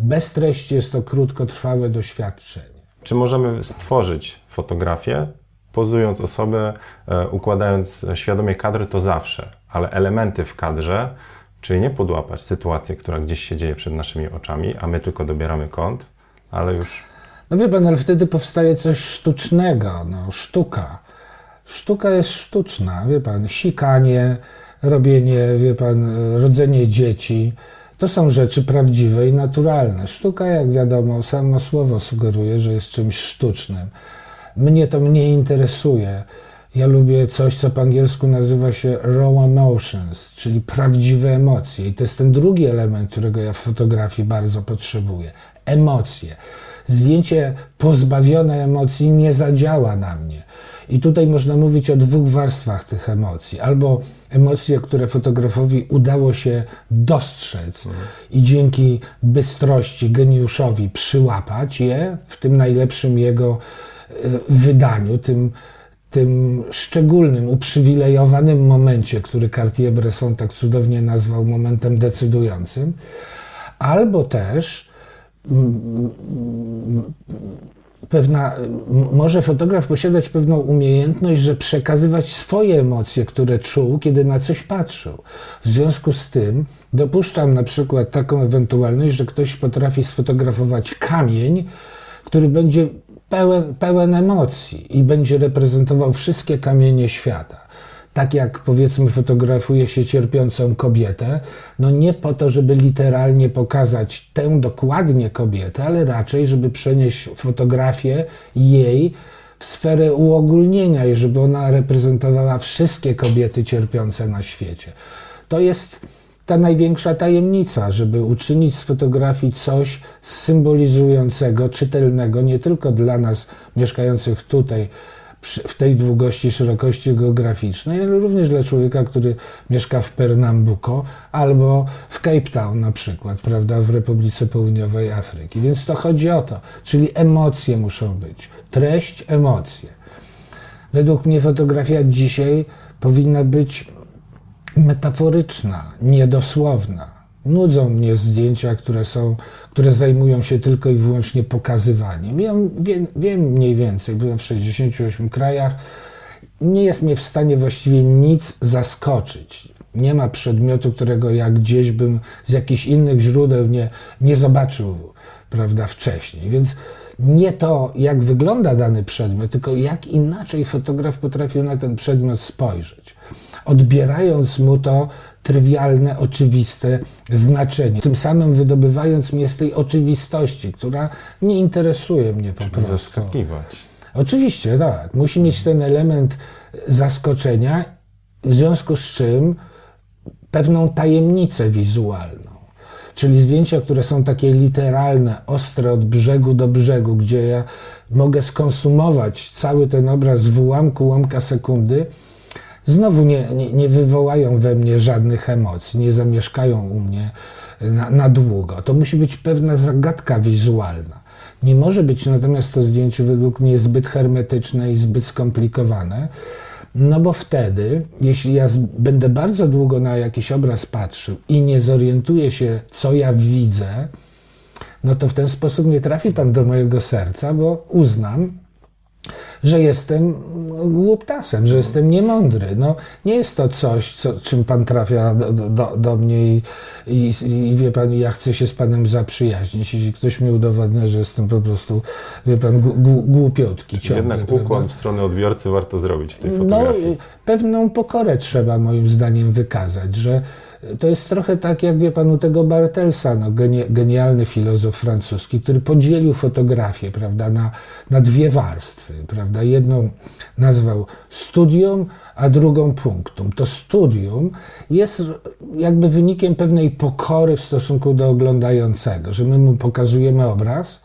[0.00, 2.82] Bez treści jest to krótkotrwałe doświadczenie.
[3.02, 5.26] Czy możemy stworzyć fotografię,
[5.72, 6.72] pozując osobę,
[7.08, 11.14] e, układając świadomie kadry, to zawsze, ale elementy w kadrze,
[11.60, 15.68] czyli nie podłapać sytuację, która gdzieś się dzieje przed naszymi oczami, a my tylko dobieramy
[15.68, 16.06] kąt,
[16.50, 17.04] ale już
[17.50, 20.98] No wie pan, ale wtedy powstaje coś sztucznego, no, sztuka.
[21.64, 24.36] Sztuka jest sztuczna, wie pan, sikanie,
[24.82, 27.52] robienie, wie pan, rodzenie dzieci.
[27.98, 30.06] To są rzeczy prawdziwe i naturalne.
[30.06, 33.86] Sztuka, jak wiadomo, samo słowo sugeruje, że jest czymś sztucznym.
[34.56, 36.24] Mnie to mnie interesuje.
[36.74, 41.88] Ja lubię coś, co po angielsku nazywa się raw emotions, czyli prawdziwe emocje.
[41.88, 45.32] I to jest ten drugi element, którego ja w fotografii bardzo potrzebuję.
[45.64, 46.36] Emocje.
[46.86, 50.42] Zdjęcie pozbawione emocji nie zadziała na mnie.
[50.88, 53.60] I tutaj można mówić o dwóch warstwach tych emocji.
[53.60, 57.88] Albo emocje, które fotografowi udało się dostrzec
[58.30, 63.58] i dzięki bystrości, geniuszowi przyłapać je w tym najlepszym jego
[64.10, 64.14] e,
[64.48, 65.52] wydaniu, tym,
[66.10, 72.92] tym szczególnym, uprzywilejowanym momencie, który Cartier-Bresson tak cudownie nazwał momentem decydującym,
[73.78, 74.85] albo też
[78.08, 78.54] pewna,
[79.12, 85.18] może fotograf posiadać pewną umiejętność, że przekazywać swoje emocje, które czuł, kiedy na coś patrzył.
[85.64, 91.64] W związku z tym dopuszczam na przykład taką ewentualność, że ktoś potrafi sfotografować kamień,
[92.24, 92.88] który będzie
[93.28, 97.65] pełen, pełen emocji i będzie reprezentował wszystkie kamienie świata
[98.16, 101.40] tak jak powiedzmy fotografuje się cierpiącą kobietę,
[101.78, 108.24] no nie po to, żeby literalnie pokazać tę dokładnie kobietę, ale raczej, żeby przenieść fotografię
[108.56, 109.12] jej
[109.58, 114.92] w sferę uogólnienia i żeby ona reprezentowała wszystkie kobiety cierpiące na świecie.
[115.48, 116.00] To jest
[116.46, 124.42] ta największa tajemnica, żeby uczynić z fotografii coś symbolizującego, czytelnego nie tylko dla nas mieszkających
[124.42, 124.88] tutaj,
[125.42, 129.36] w tej długości, szerokości geograficznej, ale również dla człowieka, który
[129.70, 135.60] mieszka w Pernambuco albo w Cape Town na przykład, prawda, w Republice Południowej Afryki.
[135.60, 139.88] Więc to chodzi o to, czyli emocje muszą być, treść, emocje.
[140.92, 142.64] Według mnie fotografia dzisiaj
[143.00, 143.92] powinna być
[144.76, 147.15] metaforyczna, niedosłowna.
[147.46, 149.36] Nudzą mnie zdjęcia, które są,
[149.70, 152.40] które zajmują się tylko i wyłącznie pokazywaniem.
[152.40, 155.74] Ja wiem, wiem mniej więcej, byłem w 68 krajach.
[156.60, 159.68] Nie jest mnie w stanie właściwie nic zaskoczyć.
[159.94, 164.96] Nie ma przedmiotu, którego ja gdzieś bym z jakichś innych źródeł nie, nie zobaczył,
[165.50, 166.50] prawda, wcześniej.
[166.50, 166.76] Więc
[167.18, 173.16] nie to, jak wygląda dany przedmiot, tylko jak inaczej fotograf potrafił na ten przedmiot spojrzeć,
[173.64, 175.08] odbierając mu to
[175.46, 176.98] trywialne, oczywiste
[177.32, 181.08] znaczenie, tym samym wydobywając mnie z tej oczywistości, która
[181.42, 182.90] nie interesuje mnie po prostu.
[182.90, 183.76] zaskakiwać.
[184.14, 185.14] Oczywiście, tak.
[185.14, 186.38] Musi mieć ten element
[186.88, 187.84] zaskoczenia,
[188.44, 189.56] w związku z czym
[190.50, 192.50] pewną tajemnicę wizualną.
[193.14, 197.64] Czyli zdjęcia, które są takie literalne, ostre od brzegu do brzegu, gdzie ja
[198.10, 202.06] mogę skonsumować cały ten obraz w ułamku, ułamka sekundy,
[202.86, 207.30] znowu nie, nie, nie wywołają we mnie żadnych emocji, nie zamieszkają u mnie
[207.80, 208.82] na, na długo.
[208.82, 211.20] To musi być pewna zagadka wizualna.
[211.62, 216.28] Nie może być natomiast to zdjęcie według mnie zbyt hermetyczne i zbyt skomplikowane,
[216.94, 218.66] no bo wtedy, jeśli ja
[218.98, 224.08] będę bardzo długo na jakiś obraz patrzył i nie zorientuję się, co ja widzę,
[225.04, 228.52] no to w ten sposób nie trafi Pan do mojego serca, bo uznam,
[229.62, 230.34] że jestem
[230.84, 232.76] głuptasem, że jestem niemądry.
[232.76, 236.62] No, nie jest to coś, co, czym pan trafia do, do, do mnie i,
[237.06, 239.94] i, i, wie pan, ja chcę się z panem zaprzyjaźnić.
[239.94, 242.02] Jeśli ktoś mi udowadnia, że jestem po prostu,
[242.46, 242.80] wie pan,
[243.26, 244.36] głupiutki ciągle.
[244.36, 244.88] Jednak ukłon prawda?
[244.88, 247.10] w stronę odbiorcy warto zrobić w tej no, fotografii.
[247.10, 250.42] No, pewną pokorę trzeba moim zdaniem wykazać, że
[251.00, 253.46] to jest trochę tak, jak wie pan u tego Bartelsa, no,
[253.90, 257.70] genialny filozof francuski, który podzielił fotografię prawda, na,
[258.10, 259.14] na dwie warstwy.
[259.26, 259.62] Prawda.
[259.62, 260.08] Jedną
[260.58, 263.52] nazwał studium, a drugą punktum.
[263.52, 264.50] To studium
[264.90, 265.22] jest
[265.76, 271.02] jakby wynikiem pewnej pokory w stosunku do oglądającego, że my mu pokazujemy obraz,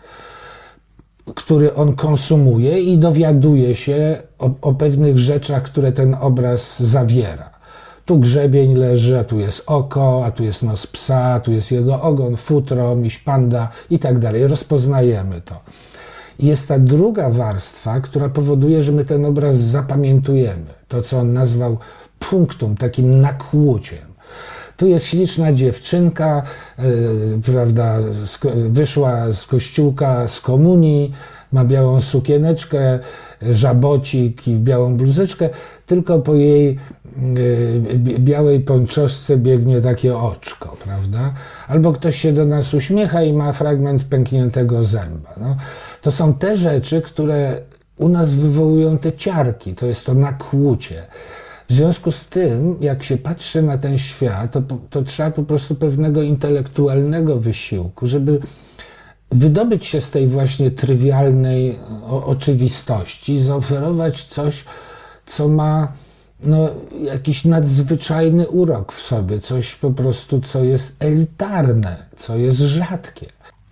[1.36, 7.51] który on konsumuje i dowiaduje się o, o pewnych rzeczach, które ten obraz zawiera
[8.06, 11.72] tu grzebień leży, a tu jest oko, a tu jest nos psa, a tu jest
[11.72, 14.48] jego ogon, futro, miś panda i tak dalej.
[14.48, 15.56] Rozpoznajemy to.
[16.40, 20.66] Jest ta druga warstwa, która powoduje, że my ten obraz zapamiętujemy.
[20.88, 21.78] To, co on nazwał
[22.20, 24.12] punktum, takim nakłuciem.
[24.78, 26.44] Tu jest śliczna dziewczynka,
[26.80, 26.86] yy,
[27.46, 27.98] prawda,
[28.70, 31.14] wyszła z kościółka, z komunii,
[31.52, 33.00] ma białą sukieneczkę,
[33.42, 35.50] żabocik i białą bluzeczkę,
[35.86, 36.80] tylko po jej
[38.20, 41.34] białej pończoszce biegnie takie oczko, prawda?
[41.68, 45.34] Albo ktoś się do nas uśmiecha i ma fragment pękniętego zęba.
[45.42, 45.56] No,
[46.02, 47.62] to są te rzeczy, które
[47.98, 51.04] u nas wywołują te ciarki, to jest to nakłucie.
[51.70, 55.76] W związku z tym, jak się patrzy na ten świat, to, to trzeba po prostu
[55.76, 58.40] pewnego intelektualnego wysiłku, żeby
[59.32, 64.66] wydobyć się z tej właśnie trywialnej oczywistości, zaoferować coś,
[65.26, 65.92] co ma
[66.44, 66.70] no,
[67.02, 73.26] jakiś nadzwyczajny urok w sobie, coś po prostu, co jest elitarne, co jest rzadkie.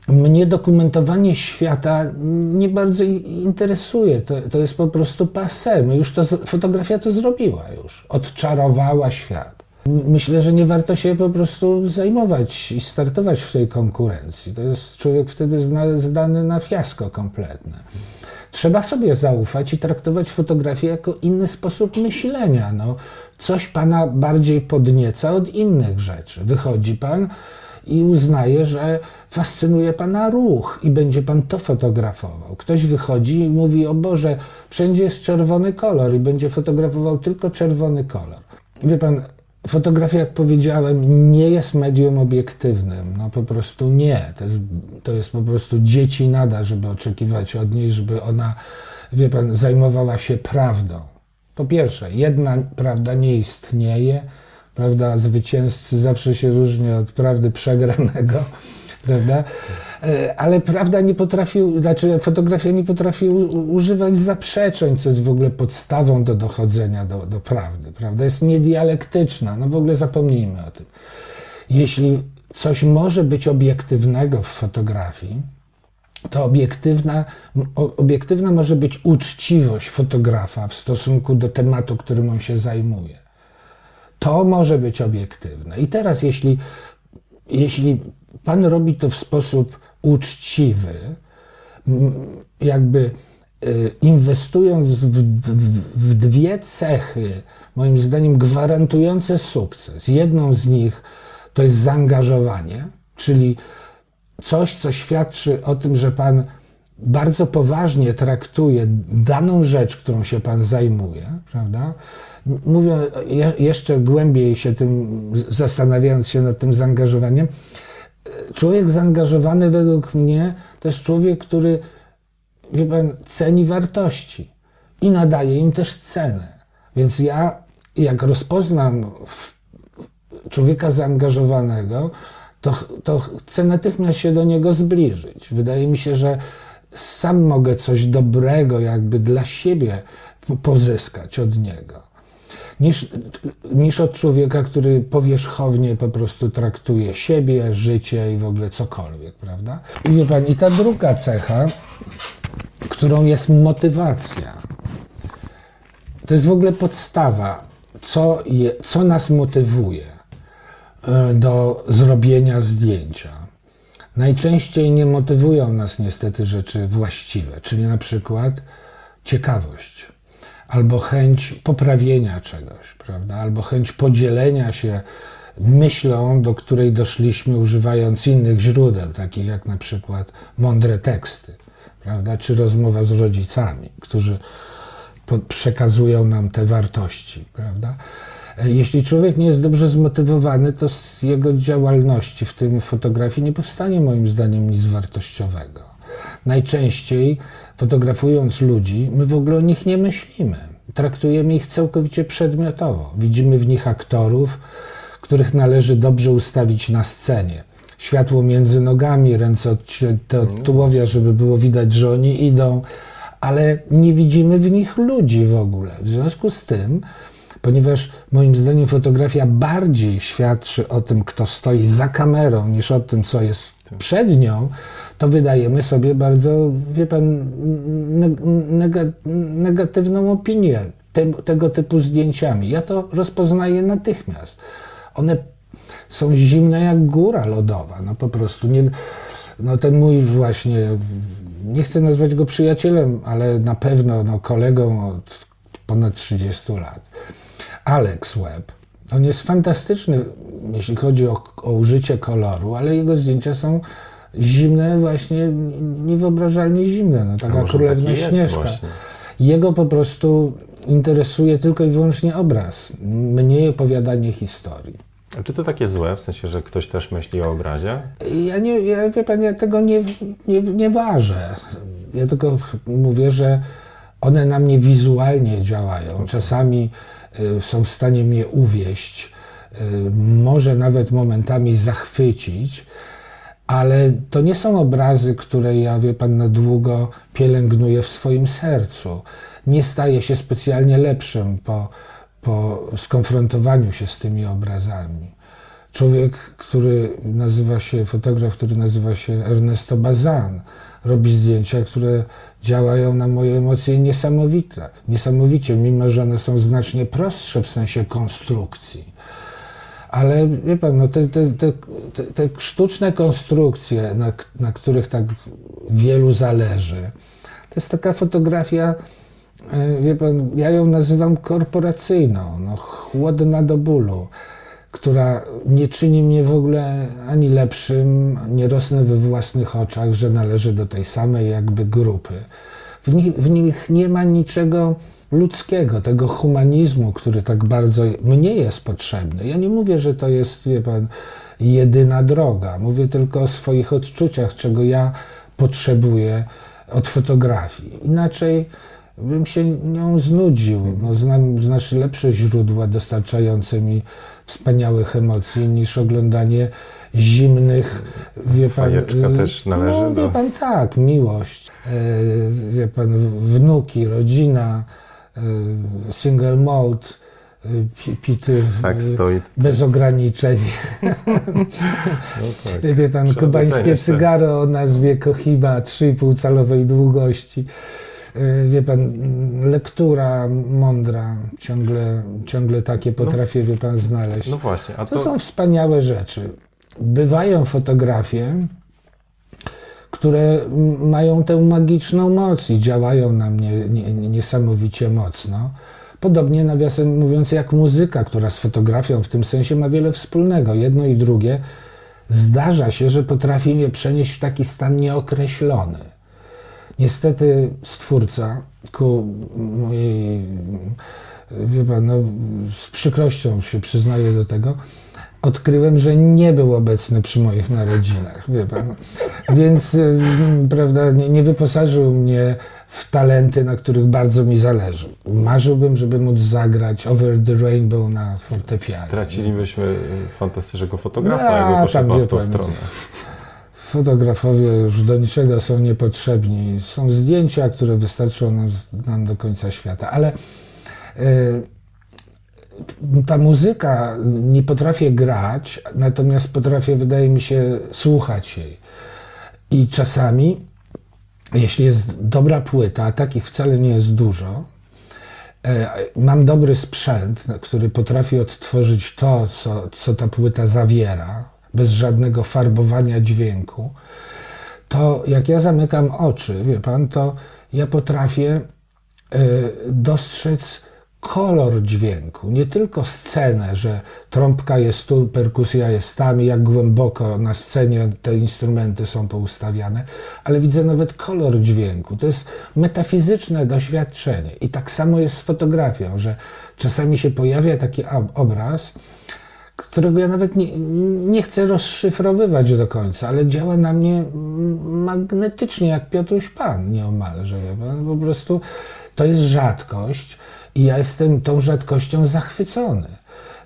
[0.07, 2.05] Mnie dokumentowanie świata
[2.53, 4.21] nie bardzo interesuje.
[4.21, 5.83] To, to jest po prostu passé.
[5.83, 8.05] My już to, fotografia to zrobiła już.
[8.09, 9.63] Odczarowała świat.
[9.85, 14.53] Myślę, że nie warto się po prostu zajmować i startować w tej konkurencji.
[14.53, 15.59] To jest człowiek wtedy
[15.95, 17.83] zdany na fiasko kompletne.
[18.51, 22.73] Trzeba sobie zaufać i traktować fotografię jako inny sposób myślenia.
[22.73, 22.95] No,
[23.37, 26.41] coś pana bardziej podnieca od innych rzeczy.
[26.43, 27.29] Wychodzi pan
[27.87, 32.55] i uznaje, że fascynuje pana ruch i będzie pan to fotografował.
[32.55, 34.37] Ktoś wychodzi i mówi: O Boże,
[34.69, 38.39] wszędzie jest czerwony kolor i będzie fotografował tylko czerwony kolor.
[38.83, 39.21] Wie pan,
[39.67, 43.17] Fotografia, jak powiedziałem, nie jest medium obiektywnym.
[43.17, 44.33] No po prostu nie.
[44.37, 44.59] To jest,
[45.03, 48.55] to jest po prostu dzieci nada, żeby oczekiwać od niej, żeby ona,
[49.13, 51.01] wie pan, zajmowała się prawdą.
[51.55, 54.21] Po pierwsze, jedna prawda nie istnieje.
[54.75, 58.43] Prawda, zwycięzcy zawsze się różni od prawdy przegranego,
[59.05, 59.43] prawda?
[60.03, 65.49] E, ale prawda nie potrafił, znaczy fotografia nie potrafi używać zaprzeczeń, co jest w ogóle
[65.49, 68.23] podstawą do dochodzenia do, do prawdy, prawda?
[68.23, 70.85] Jest niedialektyczna, no w ogóle zapomnijmy o tym.
[71.69, 75.41] Jeśli coś może być obiektywnego w fotografii,
[76.29, 77.25] to obiektywna,
[77.75, 83.17] obiektywna może być uczciwość fotografa w stosunku do tematu, którym on się zajmuje.
[84.19, 85.77] To może być obiektywne.
[85.77, 86.57] I teraz, jeśli,
[87.49, 87.99] jeśli
[88.43, 91.15] pan robi to w sposób uczciwy,
[92.61, 93.11] jakby
[93.65, 95.17] y, inwestując w,
[95.95, 97.41] w, dwie cechy,
[97.75, 100.07] moim zdaniem gwarantujące sukces.
[100.07, 101.01] Jedną z nich
[101.53, 103.57] to jest zaangażowanie, czyli
[104.41, 106.43] coś, co świadczy o tym, że Pan
[106.97, 111.93] bardzo poważnie traktuje daną rzecz, którą się Pan zajmuje, prawda?
[112.65, 112.97] Mówię
[113.59, 117.47] jeszcze głębiej się tym, zastanawiając się nad tym zaangażowaniem,
[118.53, 121.79] człowiek zaangażowany według mnie to jest człowiek, który
[122.73, 124.51] wie pan, ceni wartości
[125.01, 126.59] i nadaje im też cenę.
[126.95, 127.63] Więc ja,
[127.95, 129.11] jak rozpoznam
[130.49, 132.11] człowieka zaangażowanego,
[132.61, 135.49] to, to chcę natychmiast się do niego zbliżyć.
[135.51, 136.37] Wydaje mi się, że
[136.93, 140.03] sam mogę coś dobrego, jakby dla siebie
[140.61, 142.08] pozyskać od niego
[142.79, 143.07] niż,
[143.71, 149.79] niż od człowieka, który powierzchownie po prostu traktuje siebie, życie i w ogóle cokolwiek, prawda?
[150.05, 151.65] I wie i ta druga cecha,
[152.89, 154.57] którą jest motywacja,
[156.27, 157.63] to jest w ogóle podstawa,
[158.01, 160.05] co, je, co nas motywuje
[161.03, 163.29] e, do zrobienia zdjęcia.
[164.17, 168.61] Najczęściej nie motywują nas niestety rzeczy właściwe, czyli na przykład
[169.23, 170.11] ciekawość
[170.69, 173.35] albo chęć poprawienia czegoś, prawda?
[173.35, 175.01] albo chęć podzielenia się
[175.57, 181.55] myślą, do której doszliśmy używając innych źródeł, takich jak na przykład mądre teksty,
[182.03, 182.37] prawda?
[182.37, 184.39] czy rozmowa z rodzicami, którzy
[185.47, 187.95] przekazują nam te wartości, prawda?
[188.57, 193.53] E, Jeśli człowiek nie jest dobrze zmotywowany, to z jego działalności, w tym fotografii, nie
[193.53, 195.81] powstanie moim zdaniem nic wartościowego.
[196.45, 197.37] Najczęściej
[197.79, 200.57] fotografując ludzi, my w ogóle o nich nie myślimy.
[200.93, 203.13] Traktujemy ich całkowicie przedmiotowo.
[203.17, 204.59] Widzimy w nich aktorów,
[205.21, 207.63] których należy dobrze ustawić na scenie.
[207.97, 212.81] Światło między nogami, ręce odcięte od tułowia, żeby było widać, że oni idą,
[213.41, 215.91] ale nie widzimy w nich ludzi w ogóle.
[216.01, 217.01] W związku z tym,
[217.61, 223.23] ponieważ moim zdaniem fotografia bardziej świadczy o tym, kto stoi za kamerą, niż o tym,
[223.23, 223.63] co jest
[223.97, 224.69] przed nią,
[225.19, 227.51] to wydajemy sobie bardzo, wie pan,
[228.69, 229.01] nega,
[229.55, 230.79] negatywną opinię
[231.13, 232.69] te, tego typu zdjęciami.
[232.69, 234.61] Ja to rozpoznaję natychmiast.
[235.15, 235.37] One
[236.09, 238.01] są zimne jak góra lodowa.
[238.01, 238.91] No po prostu nie.
[239.59, 240.89] No ten mój właśnie,
[241.65, 245.45] nie chcę nazwać go przyjacielem, ale na pewno no, kolegą od
[245.87, 247.09] ponad 30 lat.
[247.85, 248.71] Alex Webb.
[249.11, 250.25] On jest fantastyczny,
[250.73, 253.81] jeśli chodzi o, o użycie koloru, ale jego zdjęcia są
[254.35, 255.51] zimne, właśnie
[256.05, 257.25] niewyobrażalnie zimne.
[257.25, 258.69] No, taka królewna Śnieżka.
[259.39, 260.53] Jego po prostu
[260.87, 262.93] interesuje tylko i wyłącznie obraz,
[263.33, 265.09] mniej opowiadanie historii.
[265.39, 268.01] A czy to takie złe, w sensie, że ktoś też myśli o obrazie?
[268.45, 270.03] Ja nie, ja, wie pan, ja tego nie,
[270.47, 271.55] nie, nie ważę.
[272.13, 273.61] Ja tylko mówię, że
[274.21, 276.25] one na mnie wizualnie działają.
[276.25, 276.89] Czasami
[277.39, 279.33] y, są w stanie mnie uwieść,
[279.73, 280.11] y,
[280.43, 282.85] może nawet momentami zachwycić,
[283.69, 289.21] ale to nie są obrazy, które ja, wie pan, na długo pielęgnuję w swoim sercu.
[289.67, 291.89] Nie staję się specjalnie lepszym po,
[292.41, 295.31] po skonfrontowaniu się z tymi obrazami.
[295.91, 300.61] Człowiek, który nazywa się, fotograf, który nazywa się Ernesto Bazan,
[301.05, 302.23] robi zdjęcia, które
[302.61, 309.13] działają na moje emocje niesamowite, niesamowicie, mimo że one są znacznie prostsze w sensie konstrukcji.
[310.09, 311.71] Ale wie pan, no te, te, te,
[312.23, 315.23] te sztuczne konstrukcje, na, na których tak
[315.89, 317.11] wielu zależy,
[317.43, 318.95] to jest taka fotografia,
[320.01, 324.27] wie pan, ja ją nazywam korporacyjną, no, chłodna do bólu,
[324.91, 330.73] która nie czyni mnie w ogóle ani lepszym, nie rosnę we własnych oczach, że należy
[330.73, 332.33] do tej samej jakby grupy.
[333.03, 334.95] W nich, w nich nie ma niczego
[335.31, 339.47] ludzkiego, tego humanizmu, który tak bardzo mnie jest potrzebny.
[339.47, 341.07] Ja nie mówię, że to jest, wie pan,
[341.59, 342.79] jedyna droga.
[342.79, 345.11] Mówię tylko o swoich odczuciach, czego ja
[345.57, 346.45] potrzebuję
[346.91, 347.99] od fotografii.
[348.05, 348.65] Inaczej
[349.17, 350.97] bym się nią znudził.
[351.01, 354.01] No, znam znacznie lepsze źródła dostarczające mi
[354.45, 356.67] wspaniałych emocji niż oglądanie
[357.15, 358.03] zimnych,
[358.45, 358.89] wie pan...
[358.89, 360.27] Fajeczka też należy no, do...
[360.27, 361.91] wie pan, tak, miłość, e,
[362.71, 364.83] wie pan, wnuki, rodzina,
[366.09, 367.19] single malt,
[367.65, 367.69] e,
[368.21, 368.97] pity tak,
[369.57, 370.57] bez ograniczeń.
[371.03, 371.09] No
[372.81, 372.95] tak.
[372.95, 377.65] Wie pan, Trzeba kubańskie te- cygaro o nazwie Cohiba 3,5 calowej długości.
[378.35, 384.49] E, Wie pan, m, lektura mądra, ciągle, ciągle takie potrafię, wie pan, znaleźć.
[384.49, 385.21] No właśnie, a To to...
[385.21, 386.49] są wspaniałe rzeczy.
[387.01, 388.55] Bywają fotografie,
[390.11, 390.59] które
[390.99, 395.71] mają tę magiczną moc i działają na mnie nie, nie- niesamowicie mocno.
[396.19, 400.73] Podobnie, nawiasem mówiąc, jak muzyka, która z fotografią w tym sensie ma wiele wspólnego.
[400.73, 401.59] Jedno i drugie
[402.29, 405.99] zdarza się, że potrafi mnie przenieść w taki stan nieokreślony.
[406.99, 410.45] Niestety stwórca ku mojej,
[411.51, 412.13] wie pan, no,
[412.73, 414.75] z przykrością się przyznaję do tego,
[415.41, 418.95] odkryłem, że nie był obecny przy moich narodzinach, wie pan.
[419.49, 420.19] Więc, y,
[420.69, 422.55] prawda, nie, nie wyposażył mnie
[422.87, 425.09] w talenty, na których bardzo mi zależy.
[425.25, 429.03] Marzyłbym, żeby móc zagrać Over the Rainbow na fortepianie.
[429.07, 429.95] Stracilibyśmy y,
[430.39, 432.73] fantastycznego fotografa, No, jakby poszedł w tą stronę.
[433.73, 436.79] Fotografowie już do niczego są niepotrzebni.
[436.79, 438.69] Są zdjęcia, które wystarczą nam,
[439.07, 440.11] nam do końca świata.
[440.11, 440.31] Ale
[441.17, 441.78] y,
[443.27, 448.77] ta muzyka nie potrafię grać, natomiast potrafię, wydaje mi się, słuchać jej.
[449.71, 450.65] I czasami,
[451.53, 454.63] jeśli jest dobra płyta, a takich wcale nie jest dużo,
[455.65, 462.43] e, mam dobry sprzęt, który potrafi odtworzyć to, co, co ta płyta zawiera, bez żadnego
[462.43, 463.93] farbowania dźwięku,
[464.87, 467.35] to jak ja zamykam oczy, wie pan, to
[467.73, 468.61] ja potrafię
[469.31, 469.39] e,
[469.87, 470.88] dostrzec
[471.19, 477.37] kolor dźwięku, nie tylko scenę, że trąbka jest tu, perkusja jest tam i jak głęboko
[477.37, 480.03] na scenie te instrumenty są poustawiane,
[480.43, 482.15] ale widzę nawet kolor dźwięku.
[482.15, 484.55] To jest metafizyczne doświadczenie.
[484.61, 486.35] I tak samo jest z fotografią, że
[486.77, 488.03] czasami się pojawia taki
[488.35, 488.93] obraz,
[489.75, 490.77] którego ja nawet nie,
[491.31, 494.23] nie chcę rozszyfrowywać do końca, ale działa na mnie
[494.83, 497.57] magnetycznie, jak Piotruś Pan nieomalże.
[498.05, 498.61] Po prostu
[499.15, 500.37] to jest rzadkość
[500.75, 503.07] i ja jestem tą rzadkością zachwycony.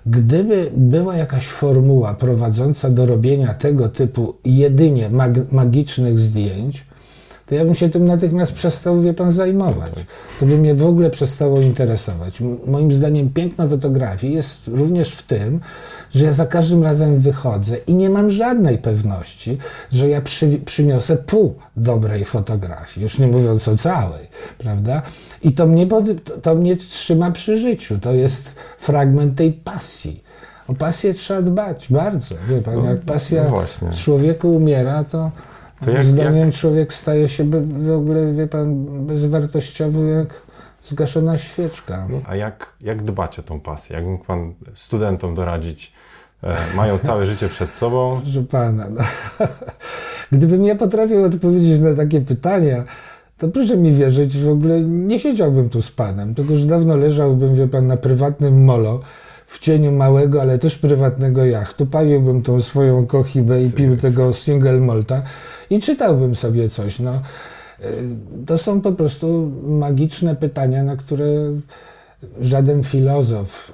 [0.06, 6.86] Gdyby była jakaś formuła prowadząca do robienia tego typu jedynie mag magicznych zdjęć,
[7.46, 9.92] to ja bym się tym natychmiast przestał, wie pan, zajmować.
[10.40, 12.40] To by mnie w ogóle przestało interesować.
[12.66, 15.60] Moim zdaniem piękno fotografii jest również w tym,
[16.14, 19.58] że ja za każdym razem wychodzę i nie mam żadnej pewności,
[19.92, 25.02] że ja przy, przyniosę pół dobrej fotografii, już nie mówiąc o całej, prawda?
[25.42, 25.86] I to mnie,
[26.42, 27.98] to, mnie trzyma przy życiu.
[27.98, 30.24] To jest fragment tej pasji.
[30.68, 32.34] O pasję trzeba dbać bardzo.
[32.48, 35.30] Wie pan, no, jak pasja no w człowieku umiera, to,
[35.84, 36.54] to jak, zdaniem jak...
[36.54, 40.28] człowiek staje się w ogóle, wie pan, bezwartościowy jak
[40.82, 42.08] zgaszona świeczka.
[42.28, 43.96] A jak, jak dbać o tą pasję?
[43.96, 45.92] Jak mógł pan studentom doradzić,
[46.76, 48.20] mają całe życie przed sobą.
[48.22, 49.00] Proszę pana, no.
[50.32, 52.84] gdybym ja potrafił odpowiedzieć na takie pytania,
[53.38, 57.54] to proszę mi wierzyć, w ogóle nie siedziałbym tu z panem, tylko już dawno leżałbym,
[57.54, 59.00] wie pan, na prywatnym molo
[59.46, 61.86] w cieniu małego, ale też prywatnego jachtu.
[61.86, 65.22] Paliłbym tą swoją kochibę i pił tego single malta
[65.70, 66.98] i czytałbym sobie coś.
[66.98, 67.12] No,
[67.80, 67.92] e,
[68.46, 71.26] to są po prostu magiczne pytania, na które
[72.40, 73.72] żaden filozof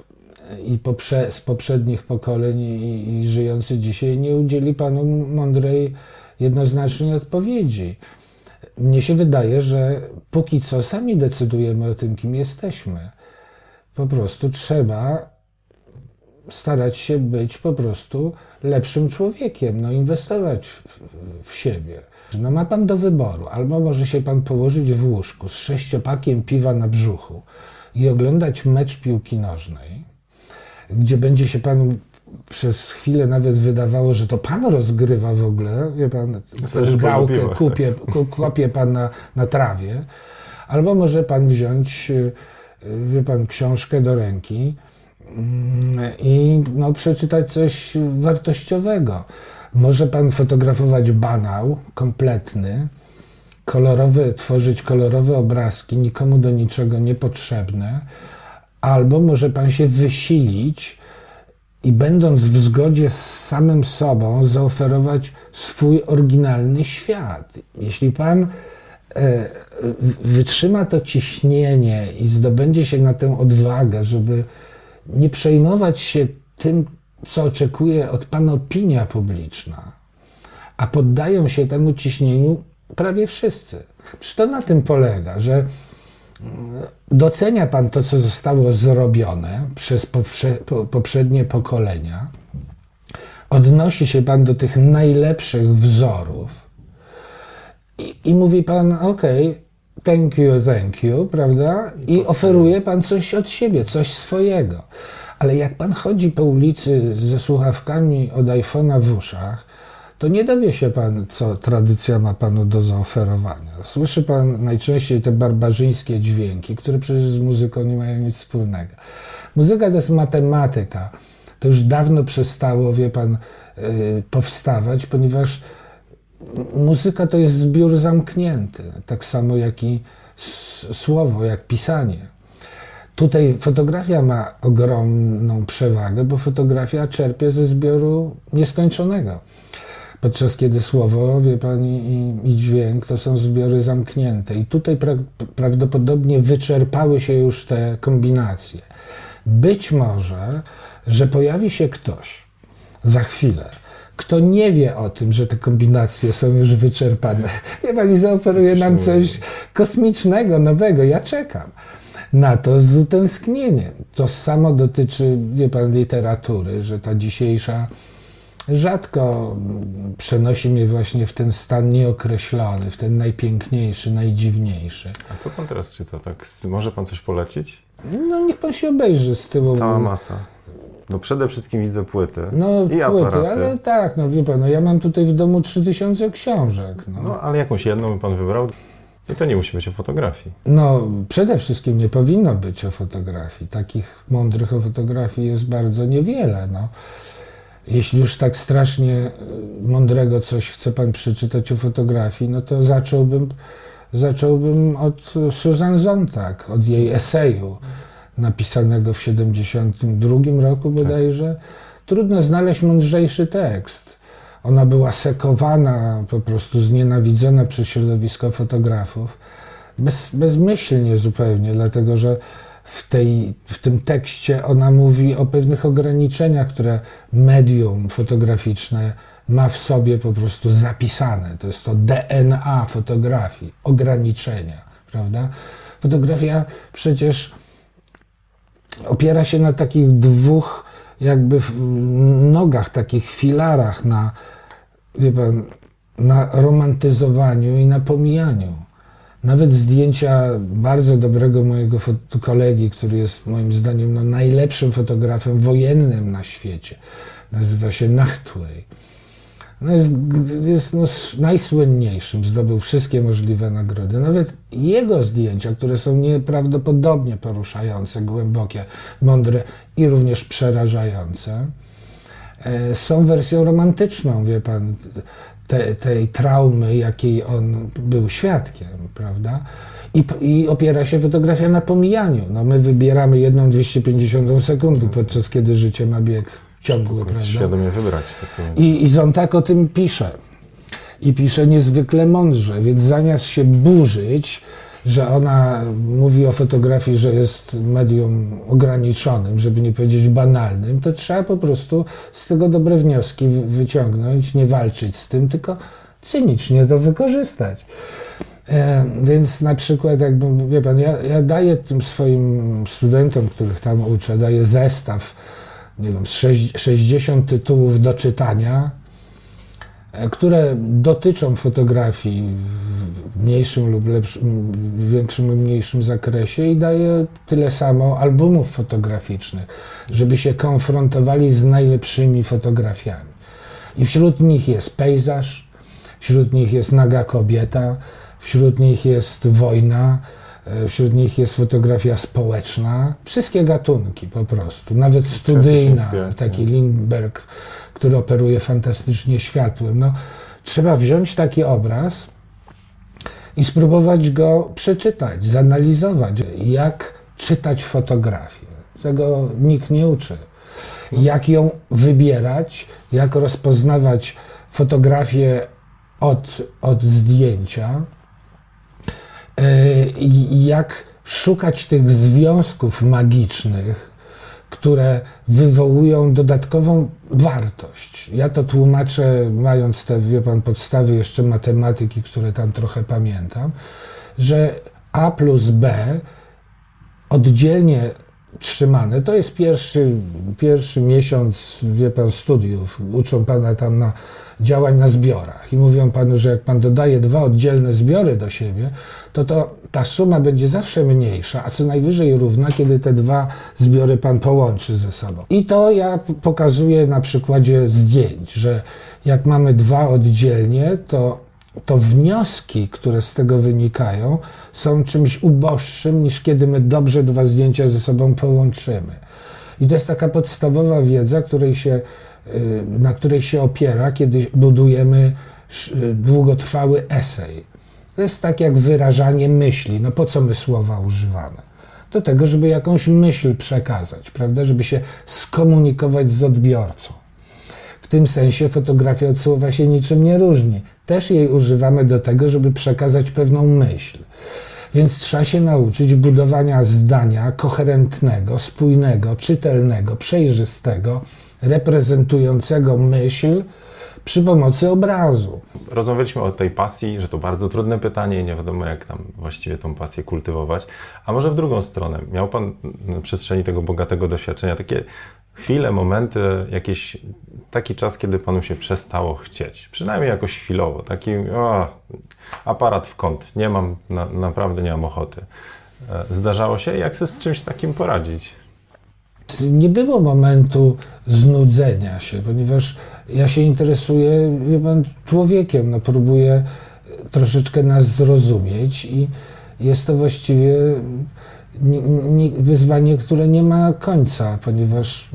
[0.65, 5.93] i poprze, z poprzednich pokoleń i, i żyjący dzisiaj nie udzieli panu mądrej,
[6.39, 7.95] jednoznacznej odpowiedzi.
[8.77, 13.09] Mnie się wydaje, że póki co sami decydujemy o tym, kim jesteśmy.
[13.95, 15.29] Po prostu trzeba
[16.49, 18.33] starać się być po prostu
[18.63, 20.99] lepszym człowiekiem, no inwestować w,
[21.43, 22.01] w, siebie.
[22.39, 26.73] No ma pan do wyboru, albo może się pan położyć w łóżku z sześciopakiem piwa
[26.73, 27.41] na brzuchu
[27.95, 30.05] i oglądać mecz piłki nożnej,
[30.99, 31.95] gdzie będzie się panu
[32.49, 36.41] przez chwilę nawet wydawało, że to pan rozgrywa w ogóle, wie pan,
[36.97, 37.93] gałkę kupie,
[38.29, 40.03] kopie pan na, na trawie,
[40.67, 42.31] albo może pan wziąć, y,
[43.05, 44.75] wie pan, książkę do ręki
[45.35, 49.23] mm, i no, przeczytać coś wartościowego.
[49.73, 52.87] Może pan fotografować banał kompletny,
[53.65, 58.01] kolorowy, tworzyć kolorowe obrazki, nikomu do niczego niepotrzebne,
[58.81, 60.97] albo może pan się wysilić
[61.83, 67.53] i będąc w zgodzie z samym sobą, zaoferować swój oryginalny świat.
[67.77, 68.47] Jeśli pan
[69.15, 69.49] e,
[70.23, 74.43] wytrzyma to ciśnienie i zdobędzie się na tę odwagę, żeby
[75.07, 76.27] nie przejmować się
[76.57, 76.85] tym,
[77.27, 79.91] co oczekuje od pana opinia publiczna,
[80.77, 82.63] a poddają się temu ciśnieniu
[82.95, 83.83] prawie wszyscy.
[84.19, 85.65] Przecież to na tym polega, że
[87.11, 90.07] docenia Pan to, co zostało zrobione przez
[90.91, 92.27] poprzednie pokolenia,
[93.49, 96.71] odnosi się Pan do tych najlepszych wzorów
[97.97, 99.21] i, i mówi Pan, ok,
[100.03, 101.91] thank you, thank you, prawda?
[102.07, 104.83] I oferuje Pan coś od siebie, coś swojego.
[105.39, 109.65] Ale jak Pan chodzi po ulicy ze słuchawkami od iPhone'a w uszach,
[110.21, 113.71] to nie dowie się pan, co tradycja ma panu do zaoferowania.
[113.81, 118.91] Słyszy pan najczęściej te barbarzyńskie dźwięki, które przecież z muzyką nie mają nic wspólnego.
[119.55, 121.09] Muzyka to jest matematyka.
[121.59, 123.37] To już dawno przestało, wie pan,
[123.77, 125.61] yy, powstawać, ponieważ
[126.75, 129.99] muzyka to jest zbiór zamknięty, tak samo jak i
[130.91, 132.27] słowo, jak pisanie.
[133.15, 139.39] Tutaj fotografia ma ogromną przewagę, bo fotografia czerpie ze zbioru nieskończonego
[140.21, 144.55] podczas kiedy słowo, wie pani, i, i dźwięk to są zbiory zamknięte.
[144.55, 145.15] I tutaj pra
[145.55, 148.81] prawdopodobnie wyczerpały się już te kombinacje.
[149.45, 150.61] Być może,
[151.07, 152.43] że pojawi się ktoś
[153.03, 153.69] za chwilę,
[154.15, 157.49] kto nie wie o tym, że te kombinacje są już wyczerpane.
[157.83, 159.39] Wie pani, zaoferuje nam coś
[159.73, 161.03] kosmicznego, nowego.
[161.03, 161.71] Ja czekam
[162.33, 163.91] na to z utęsknieniem.
[164.15, 167.87] To samo dotyczy, wie pan, literatury, że ta dzisiejsza
[168.71, 169.55] rzadko
[170.17, 175.11] przenosi mnie właśnie w ten stan nieokreślony, w ten najpiękniejszy, najdziwniejszy.
[175.31, 176.19] A co pan teraz czyta?
[176.19, 177.83] Tak, może pan coś polecić?
[178.29, 179.75] No niech pan się obejrzy z tyłu.
[179.75, 180.35] Cała masa.
[181.09, 183.49] No przede wszystkim widzę płyty no, i płyty, aparaty.
[183.49, 187.03] ale tak, no wie pan, no ja mam tutaj w domu 3000 książek.
[187.07, 187.19] No.
[187.23, 188.67] no ale jakąś jedną by pan wybrał?
[189.29, 190.51] I to nie musi być o fotografii.
[190.65, 193.69] No, przede wszystkim nie powinno być o fotografii.
[193.69, 196.67] Takich mądrych o fotografii jest bardzo niewiele.
[196.71, 196.87] No.
[197.87, 199.31] Jeśli już tak strasznie
[199.83, 203.49] y, mądrego coś chce pan przeczytać o fotografii, no to zacząłbym,
[204.11, 207.77] zacząłbym od Susan Zontag, od jej eseju
[208.37, 211.59] napisanego w 72 roku bodajże.
[212.05, 214.19] Trudno znaleźć mądrzejszy tekst.
[214.63, 219.37] Ona była sekowana, po prostu znienawidzona przez środowisko fotografów.
[219.97, 222.37] Bez, bezmyślnie zupełnie, dlatego że
[222.83, 226.99] w, tej, w tym tekście ona mówi o pewnych ograniczeniach, które
[227.33, 229.13] medium fotograficzne
[229.49, 231.57] ma w sobie po prostu zapisane.
[231.57, 235.49] To jest to DNA fotografii, ograniczenia, prawda?
[235.99, 237.51] Fotografia przecież
[239.07, 240.85] opiera się na takich dwóch
[241.21, 241.59] jakby
[242.51, 244.31] nogach, takich filarach na,
[245.15, 245.63] wie pan,
[246.17, 248.73] na romantyzowaniu i na pomijaniu.
[249.43, 251.97] Nawet zdjęcia bardzo dobrego mojego
[252.41, 256.95] kolegi, który jest moim zdaniem no, najlepszym fotografem wojennym na świecie,
[257.51, 258.85] nazywa się Nachtwey.
[259.81, 260.11] No jest
[260.65, 261.03] jest no,
[261.39, 264.19] najsłynniejszym, zdobył wszystkie możliwe nagrody.
[264.19, 268.85] Nawet jego zdjęcia, które są nieprawdopodobnie poruszające, głębokie,
[269.21, 269.63] mądre
[269.97, 271.67] i również przerażające,
[272.63, 274.95] e, są wersją romantyczną, wie pan,
[275.71, 279.59] te, tej traumy, jakiej on był świadkiem, prawda?
[280.13, 282.45] I, I, opiera się fotografia na pomijaniu.
[282.49, 286.51] No my wybieramy jedną 250 sekundy, podczas kiedy życie ma bieg
[286.81, 287.45] ciągły, prawda?
[287.45, 290.31] Świadomie wybrać to, co I, I Zontag o tym pisze.
[291.21, 294.61] I pisze niezwykle mądrze, więc zamiast się burzyć,
[295.05, 301.43] że ona mówi o fotografii, że jest medium ograniczonym, żeby nie powiedzieć banalnym, to trzeba
[301.43, 305.77] po prostu z tego dobre wnioski wyciągnąć, nie walczyć z tym, tylko
[306.21, 307.85] cynicznie to wykorzystać.
[308.69, 314.05] E, więc na przykład, jakby, wie pan, ja, ja daję tym swoim studentom, których tam
[314.05, 315.35] uczę, daję zestaw,
[315.99, 316.25] nie wiem,
[316.75, 319.00] 60 tytułów do czytania,
[320.31, 322.55] które dotyczą fotografii
[323.35, 329.67] w mniejszym lub lepszym, większym lub mniejszym zakresie i daje tyle samo albumów fotograficznych,
[330.11, 333.31] żeby się konfrontowali z najlepszymi fotografiami.
[333.97, 335.67] I wśród nich jest pejzaż,
[336.19, 337.95] wśród nich jest naga kobieta,
[338.39, 340.40] wśród nich jest wojna, e,
[340.87, 347.47] wśród nich jest fotografia społeczna, wszystkie gatunki po prostu, nawet studyjna, taki Lindbergh,
[347.93, 349.99] który operuje fantastycznie światłem.
[349.99, 350.13] No,
[350.63, 352.27] trzeba wziąć taki obraz,
[353.57, 358.65] i spróbować go przeczytać, zanalizować, jak czytać fotografię.
[359.03, 360.37] Tego nikt nie uczy.
[361.11, 364.35] Jak ją wybierać, jak rozpoznawać
[364.71, 365.67] fotografię
[366.19, 368.20] od, od zdjęcia, e,
[370.51, 374.11] jak szukać tych związków magicznych
[374.71, 378.29] które wywołują dodatkową wartość.
[378.29, 383.71] Ja to tłumaczę, mając te, wie pan, podstawy jeszcze matematyki, które tam trochę pamiętam,
[384.37, 384.75] że
[385.11, 386.19] A plus B
[387.29, 388.11] oddzielnie
[388.59, 390.11] trzymane, to jest pierwszy,
[390.57, 393.01] pierwszy miesiąc, wie pan, studiów.
[393.13, 394.13] Uczą pana tam na
[394.61, 398.89] działań na zbiorach i mówią panu, że jak pan dodaje dwa oddzielne zbiory do siebie,
[399.33, 404.17] to, to ta suma będzie zawsze mniejsza, a co najwyżej równa, kiedy te dwa zbiory
[404.17, 405.43] pan połączy ze sobą.
[405.49, 408.81] I to ja pokazuję na przykładzie zdjęć, że
[409.25, 411.39] jak mamy dwa oddzielnie, to,
[411.85, 414.37] to wnioski, które z tego wynikają,
[414.71, 419.15] są czymś uboższym niż kiedy my dobrze dwa zdjęcia ze sobą połączymy.
[419.81, 422.01] I to jest taka podstawowa wiedza, której się,
[422.99, 425.35] na której się opiera, kiedy budujemy
[426.13, 427.65] długotrwały esej.
[428.15, 430.01] To jest tak jak wyrażanie myśli.
[430.01, 431.57] No po co my słowa używamy?
[432.11, 434.63] Do tego, żeby jakąś myśl przekazać, prawda?
[434.63, 437.13] Żeby się skomunikować z odbiorcą.
[438.01, 440.81] W tym sensie fotografia od słowa się niczym nie różni.
[441.05, 444.17] Też jej używamy do tego, żeby przekazać pewną myśl.
[444.95, 451.21] Więc trzeba się nauczyć budowania zdania koherentnego, spójnego, czytelnego, przejrzystego,
[451.61, 453.63] reprezentującego myśl,
[454.25, 455.61] przy pomocy obrazu.
[455.91, 459.77] Rozmawialiśmy o tej pasji, że to bardzo trudne pytanie i nie wiadomo, jak tam właściwie
[459.77, 460.87] tą pasję kultywować.
[461.25, 462.73] A może w drugą stronę, miał Pan
[463.07, 465.03] na przestrzeni tego bogatego doświadczenia takie
[465.53, 466.39] chwile, momenty,
[466.69, 467.17] jakiś
[467.71, 471.87] taki czas, kiedy Panu się przestało chcieć, przynajmniej jakoś chwilowo, taki o,
[472.65, 475.45] aparat w kąt, nie mam, na, naprawdę nie mam ochoty.
[476.09, 476.97] E, zdarzało się?
[476.97, 478.60] Jak sobie z czymś takim poradzić?
[479.61, 480.97] Nie było momentu
[481.27, 482.97] znudzenia się, ponieważ
[483.29, 486.63] ja się interesuję wie pan, człowiekiem, no, próbuję
[487.31, 489.27] troszeczkę nas zrozumieć i
[489.79, 490.75] jest to właściwie
[491.81, 495.29] ni- ni- wyzwanie, które nie ma końca, ponieważ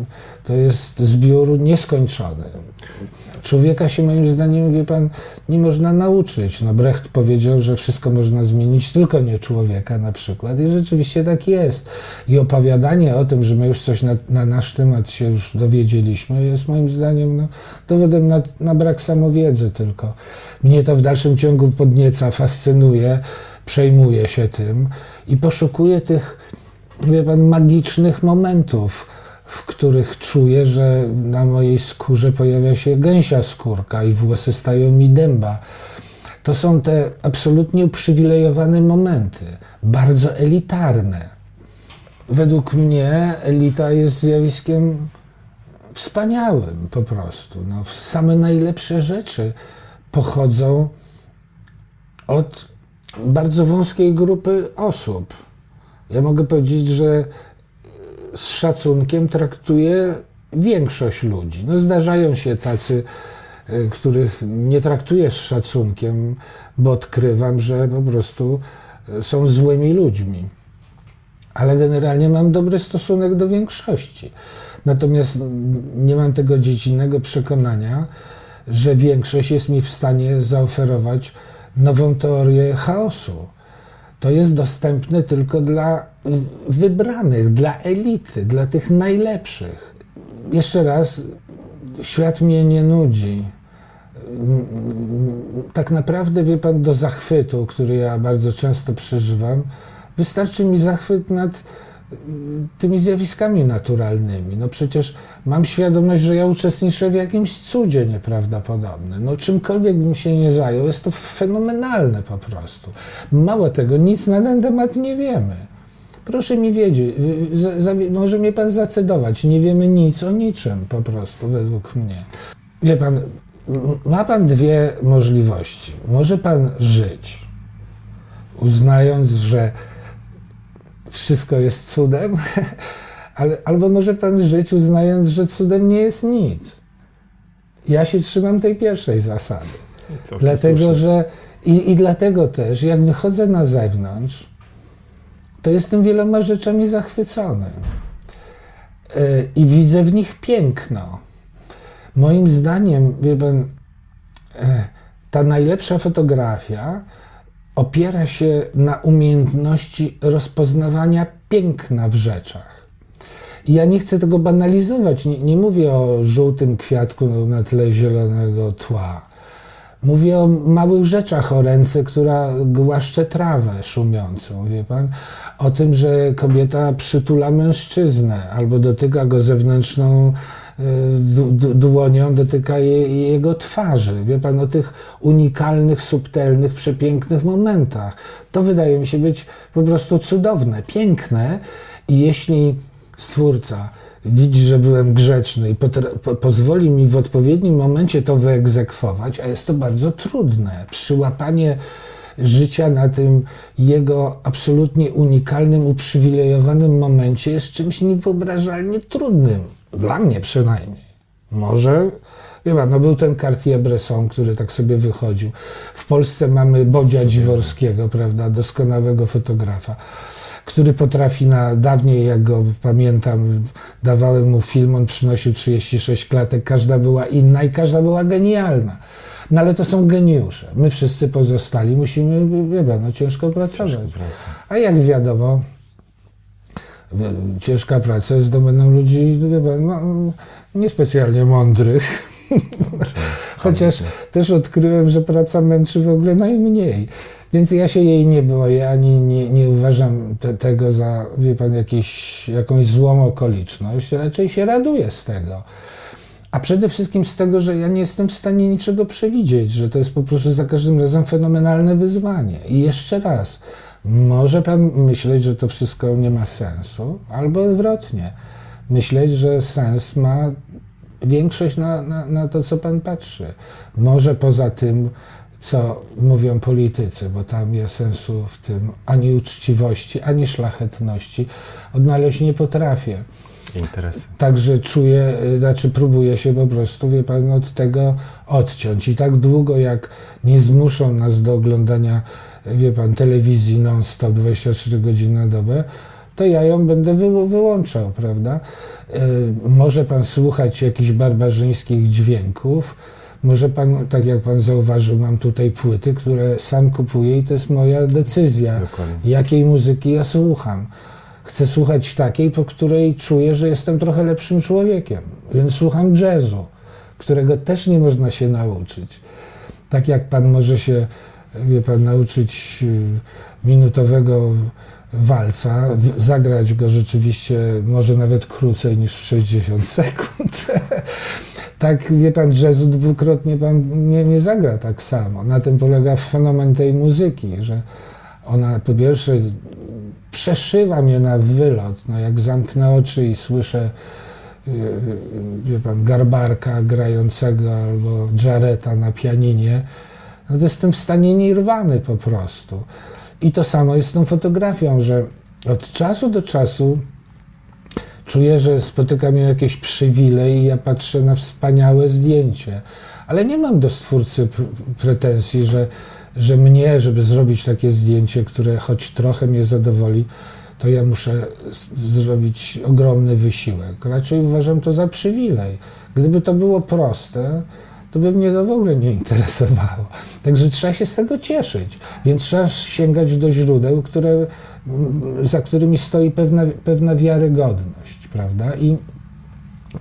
[0.45, 2.45] to jest zbiór nieskończony.
[3.47, 5.09] Człowieka się moim zdaniem, wie pan,
[5.49, 6.63] nie można nauczyć.
[6.63, 11.49] No Brecht powiedział, że wszystko można zmienić, tylko nie człowieka na przykład i rzeczywiście tak
[11.49, 11.89] jest.
[12.29, 16.45] I opowiadanie o tym, że my już coś na, na nasz temat się już dowiedzieliśmy,
[16.45, 17.49] jest moim zdaniem no,
[17.89, 20.13] dowodem na, na brak samowiedzy tylko.
[20.63, 23.19] Mnie to w dalszym ciągu podnieca, fascynuje,
[23.67, 24.89] przejmuję się tym
[25.29, 26.39] i poszukuję tych,
[27.07, 29.07] wie pan, magicznych momentów,
[29.47, 35.09] w których czuję, że na mojej skórze pojawia się gęsia skórka i włosy stają mi
[35.09, 35.59] dęba.
[36.43, 39.45] To są te absolutnie uprzywilejowane momenty,
[39.83, 41.29] bardzo elitarne.
[42.29, 45.09] Według mnie elita jest zjawiskiem
[45.95, 47.65] wspaniałym po prostu.
[47.69, 49.53] No, same najlepsze rzeczy
[50.13, 50.89] pochodzą
[52.27, 52.69] od
[53.25, 55.35] bardzo wąskiej grupy osób.
[56.11, 57.25] Ja mogę powiedzieć, że
[58.37, 60.15] z szacunkiem traktuję
[60.53, 61.65] większość ludzi.
[61.67, 63.05] No zdarzają się tacy,
[63.71, 66.37] y, których nie traktuję z szacunkiem,
[66.79, 68.61] bo odkrywam, że po prostu
[69.09, 70.49] y, są złymi ludźmi.
[71.55, 74.33] Ale generalnie mam dobry stosunek do większości.
[74.87, 75.39] Natomiast
[75.97, 78.07] nie mam tego dziecinnego przekonania,
[78.69, 81.35] że większość jest mi w stanie zaoferować
[81.77, 83.47] nową teorię chaosu.
[84.21, 86.07] To jest dostępne tylko dla
[86.69, 89.97] wybranych, dla elity, dla tych najlepszych.
[90.53, 91.23] Jeszcze raz,
[92.03, 93.45] świat mnie nie nudzi.
[95.73, 99.63] Tak naprawdę, wie pan, do zachwytu, który ja bardzo często przeżywam,
[100.17, 101.63] wystarczy mi zachwyt nad
[102.79, 104.57] tymi zjawiskami naturalnymi.
[104.57, 105.15] No przecież
[105.47, 109.25] mam świadomość, że ja uczestniczę w jakimś cudzie nieprawdopodobnym.
[109.25, 112.91] No czymkolwiek bym się nie zajął, jest to fenomenalne po prostu.
[113.33, 115.57] Mało tego, nic na ten temat nie wiemy.
[116.25, 117.15] Proszę mi wiedzieć,
[117.53, 122.25] za, za, może mnie pan zacedować, nie wiemy nic o niczym po prostu, według mnie.
[122.83, 123.21] Wie pan,
[124.05, 125.93] ma pan dwie możliwości.
[126.09, 127.47] Może pan żyć,
[128.61, 129.73] uznając, że
[131.11, 132.37] wszystko jest cudem,
[133.35, 136.81] ale, albo może pan żyć uznając, że cudem nie jest nic.
[137.89, 139.67] Ja się trzymam tej pierwszej zasady.
[140.39, 140.95] Dlatego, słusznie.
[140.95, 141.25] że
[141.65, 144.51] i, i dlatego też, jak wychodzę na zewnątrz,
[145.63, 147.67] to jestem wieloma rzeczami zachwycony.
[149.15, 151.19] Yy, I widzę w nich piękno.
[152.17, 153.59] Moim zdaniem, wie pan,
[154.55, 154.63] yy,
[155.31, 157.05] ta najlepsza fotografia
[157.77, 162.77] opiera się na umiejętności rozpoznawania piękna w rzeczach.
[163.69, 169.23] Ja nie chcę tego banalizować, nie, nie, mówię o żółtym kwiatku na tle zielonego tła.
[170.03, 175.09] Mówię o małych rzeczach, o ręce, która głaszcze trawę szumiącą, wie pan?
[175.59, 180.33] O tym, że kobieta przytula mężczyznę albo dotyka go zewnętrzną
[181.75, 184.25] dłonią dotyka je, jego twarzy.
[184.25, 188.17] Wie pan o tych unikalnych, subtelnych, przepięknych momentach.
[188.53, 191.59] To wydaje mi się być po prostu cudowne, piękne
[192.09, 192.75] i jeśli
[193.17, 193.89] stwórca
[194.25, 199.67] widzi, że byłem grzeczny i po pozwoli mi w odpowiednim momencie to wyegzekwować, a jest
[199.67, 200.87] to bardzo trudne.
[200.91, 201.77] Przyłapanie
[202.39, 203.45] życia na tym
[203.79, 209.61] jego absolutnie unikalnym, uprzywilejowanym momencie jest czymś niewyobrażalnie trudnym.
[209.97, 211.07] Dla mnie przynajmniej.
[211.51, 212.11] Może,
[212.67, 215.51] wie pan, no był ten Cartier-Bresson, który tak sobie wychodził.
[215.95, 219.97] W Polsce mamy Bodzia Dziworskiego, prawda, doskonałego fotografa,
[220.65, 223.65] który potrafi na, dawniej jak go pamiętam,
[224.03, 228.97] dawałem mu film, on przynosił 36 klatek, każda była inna i każda była genialna.
[229.51, 230.71] No ale to są geniusze.
[230.75, 233.93] My wszyscy pozostali musimy, wie pan, no ciężko pracować.
[234.69, 235.61] A jak wiadomo,
[237.61, 239.41] ciężka praca jest domeną ludzi
[239.81, 240.01] no,
[240.75, 242.33] niespecjalnie mądrych.
[243.59, 244.03] Chociaż
[244.33, 247.09] też odkryłem, że praca męczy w ogóle najmniej.
[247.53, 251.75] Więc ja się jej nie boję, ani nie, nie uważam te, tego za, wie pan,
[251.75, 254.13] jakieś, jakąś złą okoliczność.
[254.13, 255.63] Raczej się raduję z tego.
[256.51, 259.99] A przede wszystkim z tego, że ja nie jestem w stanie niczego przewidzieć, że to
[259.99, 262.59] jest po prostu za każdym razem fenomenalne wyzwanie.
[262.69, 263.63] I jeszcze raz,
[264.07, 268.33] może pan myśleć, że to wszystko nie ma sensu, albo odwrotnie.
[268.91, 270.51] Myśleć, że sens ma
[271.23, 273.55] większość na, na, na to, co pan patrzy.
[273.97, 275.11] Może poza tym,
[275.61, 281.47] co mówią politycy, bo tam ja sensu w tym ani uczciwości, ani szlachetności
[281.95, 283.25] odnaleźć nie potrafię.
[283.77, 284.29] interesy.
[284.39, 289.09] Także czuję, y, znaczy próbuję się po prostu, wie pan, od tego odciąć.
[289.09, 290.11] I tak długo, jak
[290.45, 292.23] nie zmuszą nas do oglądania,
[292.75, 295.85] wie pan, telewizji non-stop 24 godziny na dobę,
[296.37, 298.61] to ja ją będę wy, wyłączał, prawda?
[299.15, 302.95] Y, może pan słuchać jakichś barbarzyńskich dźwięków,
[303.43, 307.71] może pan, tak jak pan zauważył, mam tutaj płyty, które sam kupuję i to jest
[307.71, 309.31] moja decyzja, Dokładnie.
[309.31, 310.87] jakiej muzyki ja słucham.
[311.45, 315.23] Chcę słuchać takiej, po której czuję, że jestem trochę lepszym człowiekiem.
[315.55, 316.65] Więc słucham jazzu,
[317.19, 319.21] którego też nie można się nauczyć.
[319.91, 321.07] Tak jak pan może się,
[321.65, 324.53] wie pan, nauczyć y, minutowego
[325.13, 330.67] walca, zagrać go rzeczywiście może nawet krócej niż w 60 sekund.
[331.79, 335.45] tak, wie pan, jazzu dwukrotnie pan nie, nie zagra tak samo.
[335.45, 337.83] Na tym polega fenomen tej muzyki, że
[338.47, 339.33] ona po pierwsze
[340.31, 342.09] przeszywa mnie na wylot.
[342.09, 343.91] No jak zamknę oczy i słyszę
[344.67, 344.73] yy,
[345.65, 349.83] wie pan, garbarka grającego albo Jareta na pianinie,
[350.51, 352.83] no to jestem w stanie nirwany po prostu.
[353.41, 355.25] I to samo jest z tą fotografią, że
[355.71, 356.99] od czasu do czasu
[358.27, 362.83] czuję, że spotyka mnie jakieś przywilej i ja patrzę na wspaniałe zdjęcie.
[363.27, 364.67] Ale nie mam do stwórcy pr-
[364.99, 365.87] pretensji, że,
[366.37, 370.25] że mnie, żeby zrobić takie zdjęcie, które choć trochę mnie zadowoli,
[370.79, 371.47] to ja muszę
[371.97, 374.05] zrobić ogromny wysiłek.
[374.05, 375.79] Raczej uważam to za przywilej.
[376.15, 377.63] Gdyby to było proste,
[378.17, 380.07] to by mnie to w ogóle nie interesowało.
[380.43, 381.99] Także trzeba się z tego cieszyć.
[382.25, 384.47] Więc trzeba sięgać do źródeł, które,
[384.87, 388.75] mm, za którymi stoi pewna, pewna wiarygodność, prawda?
[388.75, 388.97] I,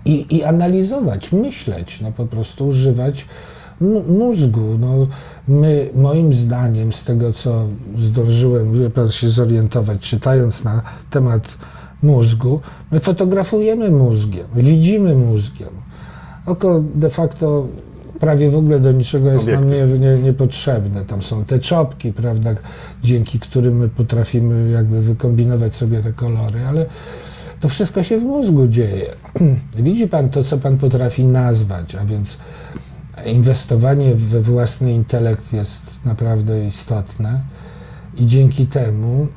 [0.06, 3.28] i, i analizować, myśleć, no po prostu używać
[4.08, 4.78] mózgu.
[4.80, 5.08] No,
[5.48, 7.66] my, moim zdaniem, z tego co
[7.98, 11.58] zdążyłem wie pan, się zorientować, czytając na temat
[12.04, 12.60] mózgu,
[12.92, 15.70] my fotografujemy mózgiem, widzimy mózgiem.
[16.46, 17.68] Oko de facto
[18.20, 20.00] prawie w ogóle do niczego jest nam nie, Obiektyw.
[20.02, 21.06] nie, niepotrzebne.
[21.06, 22.56] Tam są te czopki, prawda,
[23.04, 26.86] dzięki którym my potrafimy jakby wykombinować sobie te kolory, ale
[27.60, 29.16] to wszystko się w mózgu dzieje.
[29.76, 32.40] Widzi pan to, co pan potrafi nazwać, a więc
[33.26, 37.42] inwestowanie we własny intelekt jest naprawdę istotne
[38.18, 39.28] i dzięki temu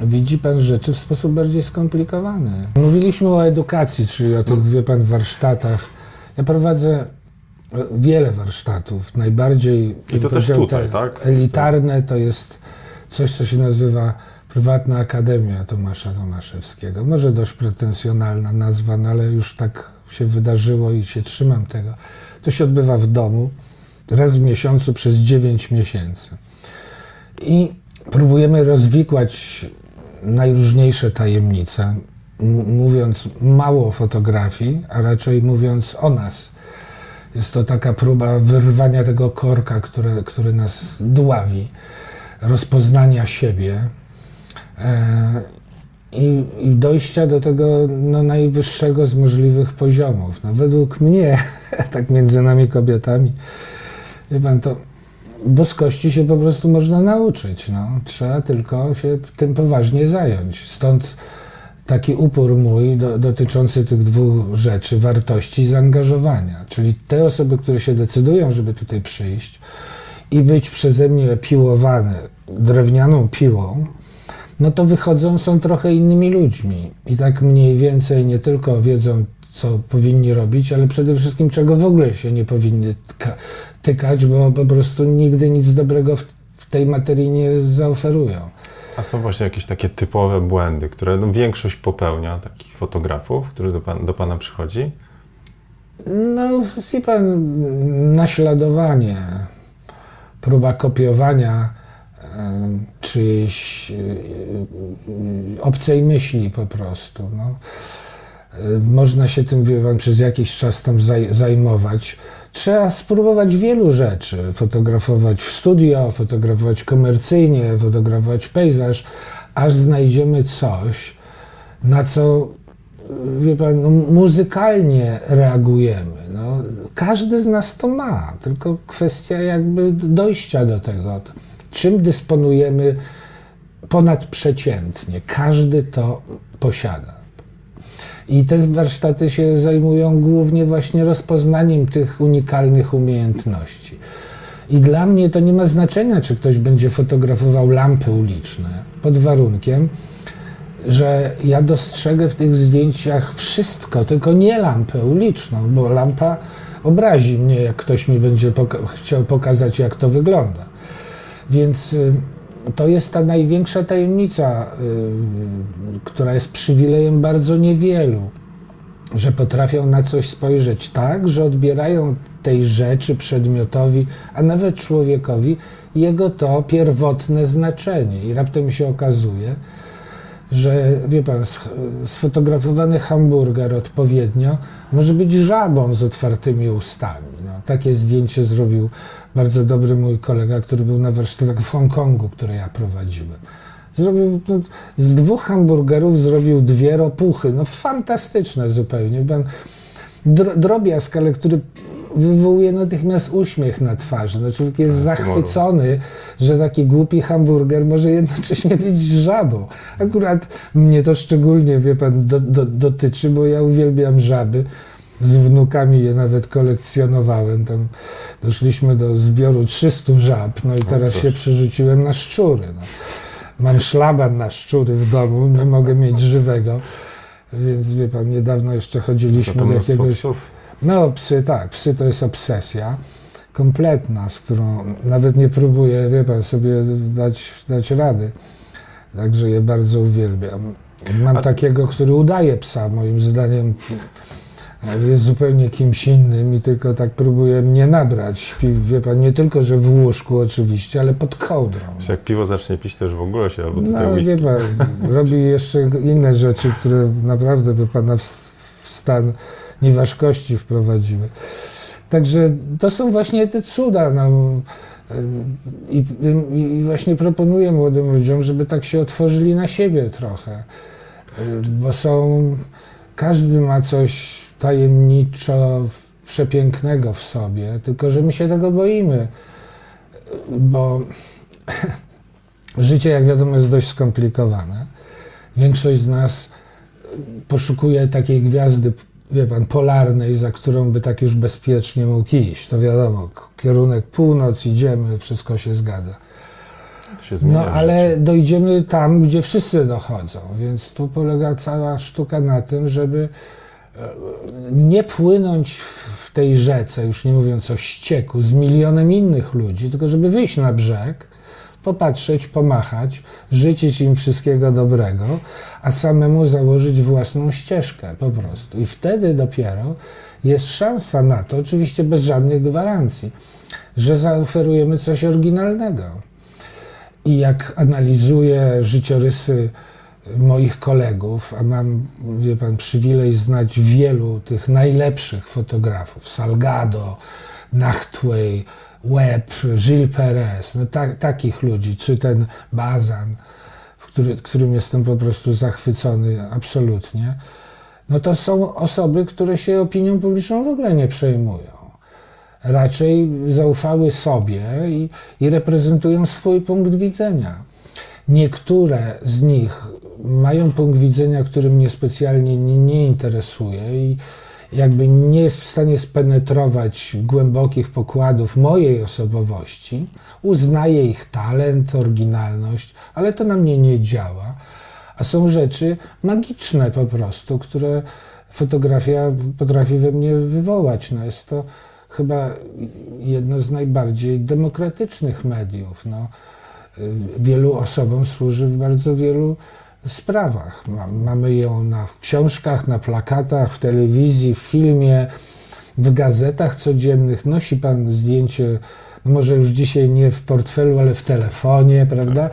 [0.00, 2.66] widzi pan rzeczy w sposób bardziej skomplikowany.
[2.76, 5.84] Mówiliśmy o edukacji, czyli o tych, wie pan, warsztatach.
[6.36, 7.04] Ja prowadzę
[7.96, 9.16] wiele warsztatów.
[9.16, 11.20] Najbardziej I to też tutaj, tak?
[11.26, 12.58] Elitarne to jest
[13.08, 14.14] coś, co się nazywa
[14.48, 17.04] Prywatna Akademia Tomasza Tomaszewskiego.
[17.04, 21.94] Może dość pretensjonalna nazwa, no ale już tak się wydarzyło i się trzymam tego.
[22.42, 23.50] To się odbywa w domu
[24.10, 26.36] raz w miesiącu przez 9 miesięcy.
[27.42, 27.72] I
[28.10, 29.66] próbujemy rozwikłać
[30.22, 31.94] najróżniejsze tajemnice,
[32.66, 36.52] mówiąc mało o fotografii, a raczej mówiąc o nas.
[37.34, 41.68] Jest to taka próba wyrwania tego korka, które, który nas dławi,
[42.42, 43.88] rozpoznania siebie
[44.78, 45.42] e,
[46.12, 50.44] i, i dojścia do tego no, najwyższego z możliwych poziomów.
[50.44, 51.38] No, według mnie,
[51.92, 53.32] tak między nami kobietami,
[54.30, 54.76] wie pan, to
[55.46, 57.68] boskości się po prostu można nauczyć.
[57.68, 57.88] No.
[58.04, 60.70] Trzeba tylko się tym poważnie zająć.
[60.70, 61.16] Stąd
[61.88, 66.64] taki upór mój do, dotyczący tych dwóch rzeczy, wartości i zaangażowania.
[66.68, 69.60] Czyli te osoby, które się decydują, żeby tutaj przyjść
[70.30, 72.14] i być przeze mnie piłowane
[72.48, 73.86] drewnianą piłą,
[74.60, 76.90] no to wychodzą, są trochę innymi ludźmi.
[77.06, 81.84] I tak mniej więcej nie tylko wiedzą, co powinni robić, ale przede wszystkim czego w
[81.84, 82.94] ogóle się nie powinny
[83.82, 86.16] tykać, bo po prostu nigdy nic dobrego
[86.56, 88.40] w tej materii nie zaoferują.
[88.98, 93.80] A są właśnie jakieś takie typowe błędy, które no, większość popełnia, takich fotografów, który do,
[93.80, 94.90] pan, do Pana przychodzi?
[96.06, 96.48] No,
[96.92, 97.24] wie pan,
[98.14, 99.46] naśladowanie,
[100.40, 101.74] próba kopiowania
[102.22, 102.68] e,
[103.00, 107.30] czyjejś e, e, obcej myśli po prostu.
[107.36, 107.54] No.
[108.80, 112.18] Można się tym, wie pan, przez jakiś czas tam zaj- zajmować.
[112.52, 114.52] Trzeba spróbować wielu rzeczy.
[114.52, 119.04] Fotografować w studio, fotografować komercyjnie, fotografować pejzaż,
[119.54, 121.16] aż znajdziemy coś,
[121.84, 122.48] na co
[123.40, 126.28] wie pan, no, muzykalnie reagujemy.
[126.32, 126.62] No,
[126.94, 131.20] każdy z nas to ma, tylko kwestia jakby dojścia do tego.
[131.70, 132.96] Czym dysponujemy
[133.88, 135.20] ponadprzeciętnie?
[135.26, 136.22] Każdy to
[136.60, 137.17] posiada.
[138.28, 143.98] I te warsztaty się zajmują głównie właśnie rozpoznaniem tych unikalnych umiejętności.
[144.70, 149.88] I dla mnie to nie ma znaczenia, czy ktoś będzie fotografował lampy uliczne, pod warunkiem,
[150.86, 156.36] że ja dostrzegę w tych zdjęciach wszystko, tylko nie lampę uliczną, bo lampa
[156.84, 160.64] obrazi mnie, jak ktoś mi będzie poka chciał pokazać, jak to wygląda.
[161.50, 162.12] Więc y,
[162.76, 168.20] to jest ta największa tajemnica, y, która jest przywilejem bardzo niewielu,
[169.14, 175.56] że potrafią na coś spojrzeć tak, że odbierają tej rzeczy, przedmiotowi, a nawet człowiekowi
[175.94, 178.24] jego to pierwotne znaczenie.
[178.24, 179.54] I raptem się okazuje,
[180.52, 181.42] że wie pan,
[182.04, 184.58] sfotografowany hamburger odpowiednio
[184.92, 187.27] może być żabą z otwartymi ustami.
[187.68, 188.90] Takie zdjęcie zrobił
[189.34, 193.38] bardzo dobry mój kolega, który był na warsztatach w Hongkongu, które ja prowadziłem.
[193.94, 194.60] Zrobił, no,
[194.96, 197.52] z dwóch hamburgerów zrobił dwie ropuchy.
[197.52, 199.24] No fantastyczne zupełnie.
[199.24, 199.44] Pan,
[200.56, 201.60] drobiazg, ale który
[202.16, 204.40] wywołuje natychmiast uśmiech na twarzy.
[204.40, 206.00] No, człowiek jest zachwycony,
[206.40, 209.66] że taki głupi hamburger może jednocześnie być żabą.
[209.98, 214.64] Akurat mnie to szczególnie, wie pan, do, do, dotyczy, bo ja uwielbiam żaby.
[215.20, 217.64] Z wnukami je nawet kolekcjonowałem.
[217.64, 217.88] Tam
[218.42, 222.68] doszliśmy do zbioru 300 żab, no i teraz się przerzuciłem na szczury.
[222.76, 222.82] No.
[223.60, 226.80] Mam szlaban na szczury w domu, nie mogę mieć żywego.
[227.52, 230.18] Więc wie pan, niedawno jeszcze chodziliśmy do jakiegoś.
[230.18, 230.36] Psów?
[230.82, 232.96] No, psy tak, psy to jest obsesja
[233.52, 236.70] kompletna, z którą nawet nie próbuję, wie pan, sobie
[237.08, 238.30] dać, dać rady.
[239.16, 240.74] Także je bardzo uwielbiam.
[241.22, 241.42] Mam A...
[241.42, 243.74] takiego, który udaje psa, moim zdaniem
[245.08, 248.40] jest zupełnie kimś innym i tylko tak próbuje mnie nabrać.
[248.40, 251.86] Śpi, wie pan, nie tylko, że w łóżku oczywiście, ale pod kołdrą.
[252.08, 254.36] Jak piwo zacznie pić, to już w ogóle się, albo tutaj no, whisky.
[254.36, 254.60] wie pan,
[255.10, 258.22] robi jeszcze inne rzeczy, które naprawdę by pana w,
[258.82, 259.32] w stan
[259.82, 261.28] nieważkości wprowadziły.
[262.08, 264.10] Także to są właśnie te cuda.
[264.10, 264.30] No.
[265.90, 266.04] I,
[266.52, 270.64] I, właśnie proponuję młodym ludziom, żeby tak się otworzyli na siebie trochę,
[271.68, 272.56] bo są,
[273.16, 275.84] każdy ma coś tajemniczo
[276.26, 279.28] przepięknego w sobie, tylko że my się tego boimy,
[280.50, 281.00] bo
[282.78, 284.86] życie, jak wiadomo, jest dość skomplikowane.
[285.56, 286.52] Większość z nas
[287.48, 288.92] poszukuje takiej gwiazdy
[289.30, 292.68] wie pan, polarnej, za którą by tak już bezpiecznie mógł iść.
[292.68, 296.16] To wiadomo, kierunek północ, idziemy, wszystko się zgadza.
[297.22, 302.88] Się no ale dojdziemy tam, gdzie wszyscy dochodzą, więc tu polega cała sztuka na tym,
[302.88, 303.28] żeby
[304.70, 305.72] nie płynąć
[306.26, 310.56] w tej rzece, już nie mówiąc o ścieku, z milionem innych ludzi, tylko żeby wyjść
[310.56, 311.26] na brzeg,
[311.84, 313.22] popatrzeć, pomachać,
[313.52, 315.24] życzyć im wszystkiego dobrego,
[315.82, 318.80] a samemu założyć własną ścieżkę po prostu.
[318.80, 319.94] I wtedy dopiero
[320.44, 323.30] jest szansa na to, oczywiście bez żadnych gwarancji,
[323.96, 326.04] że zaoferujemy coś oryginalnego.
[327.24, 329.70] I jak analizuję życiorysy
[330.36, 332.06] moich kolegów, a mam,
[332.38, 337.16] wie pan, przywilej znać wielu tych najlepszych fotografów, Salgado,
[337.72, 338.64] Nachtwey,
[339.04, 343.36] Webb, Gilles Perez, no ta, takich ludzi, czy ten Bazan,
[343.98, 347.38] który, którym jestem po prostu zachwycony absolutnie,
[348.08, 351.78] no to są osoby, które się opinią publiczną w ogóle nie przejmują.
[352.64, 355.08] Raczej zaufały sobie i,
[355.40, 357.62] i reprezentują swój punkt widzenia.
[358.28, 359.82] Niektóre z nich
[360.24, 364.16] mają punkt widzenia, który mnie specjalnie nie, nie interesuje i
[364.72, 370.06] jakby nie jest w stanie spenetrować głębokich pokładów mojej osobowości,
[370.42, 374.54] uznaję ich talent, oryginalność, ale to na mnie nie działa.
[375.16, 378.02] A są rzeczy magiczne po prostu, które
[378.50, 381.10] fotografia potrafi we mnie wywołać.
[381.10, 381.64] No jest to
[382.08, 382.50] chyba
[383.18, 386.06] jedno z najbardziej demokratycznych mediów.
[386.06, 386.28] No,
[387.38, 389.56] wielu osobom służy w bardzo wielu
[390.06, 390.84] sprawach.
[391.12, 395.26] Mamy ją na książkach, na plakatach, w telewizji, w filmie,
[395.98, 397.46] w gazetach codziennych.
[397.46, 398.78] Nosi pan zdjęcie,
[399.24, 402.50] no może już dzisiaj nie w portfelu, ale w telefonie, prawda?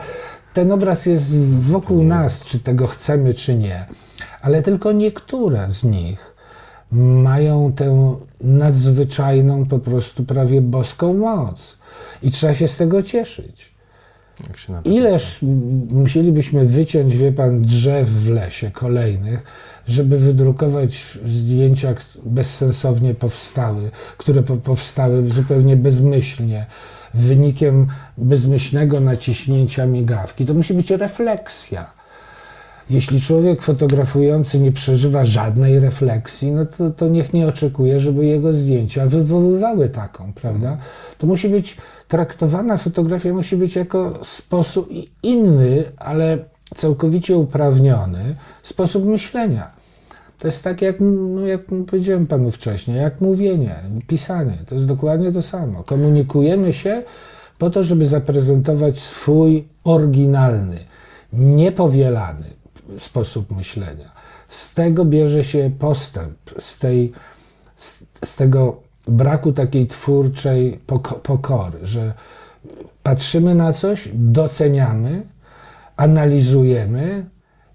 [0.52, 3.86] Ten obraz jest wokół nas, czy tego chcemy, czy nie.
[4.42, 6.34] Ale tylko niektóre z nich
[6.92, 11.78] mają tę nadzwyczajną, po prostu prawie boską moc.
[12.22, 13.75] I trzeba się z tego cieszyć.
[14.84, 15.38] Ileż
[15.90, 19.42] musielibyśmy wyciąć, wie pan, drzew w lesie kolejnych,
[19.86, 26.66] żeby wydrukować zdjęcia bezsensownie powstały, które powstały zupełnie bezmyślnie,
[27.14, 27.86] wynikiem
[28.18, 30.46] bezmyślnego naciśnięcia migawki.
[30.46, 31.95] To musi być refleksja.
[32.90, 38.52] Jeśli człowiek fotografujący nie przeżywa żadnej refleksji, no to, to niech nie oczekuje, żeby jego
[38.52, 40.78] zdjęcia wywoływały taką, prawda?
[41.18, 41.76] To musi być
[42.08, 44.88] traktowana fotografia musi być jako sposób
[45.22, 46.38] inny, ale
[46.74, 49.70] całkowicie uprawniony sposób myślenia.
[50.38, 53.76] To jest tak, jak, no jak powiedziałem panu wcześniej, jak mówienie,
[54.06, 54.58] pisanie.
[54.66, 55.82] To jest dokładnie to samo.
[55.82, 57.02] Komunikujemy się
[57.58, 60.78] po to, żeby zaprezentować swój oryginalny,
[61.32, 62.55] niepowielany
[62.98, 64.12] sposób myślenia.
[64.46, 67.12] Z tego bierze się postęp, z, tej,
[67.76, 70.80] z, z tego braku takiej twórczej
[71.22, 72.14] pokory, że
[73.02, 75.22] patrzymy na coś, doceniamy,
[75.96, 77.26] analizujemy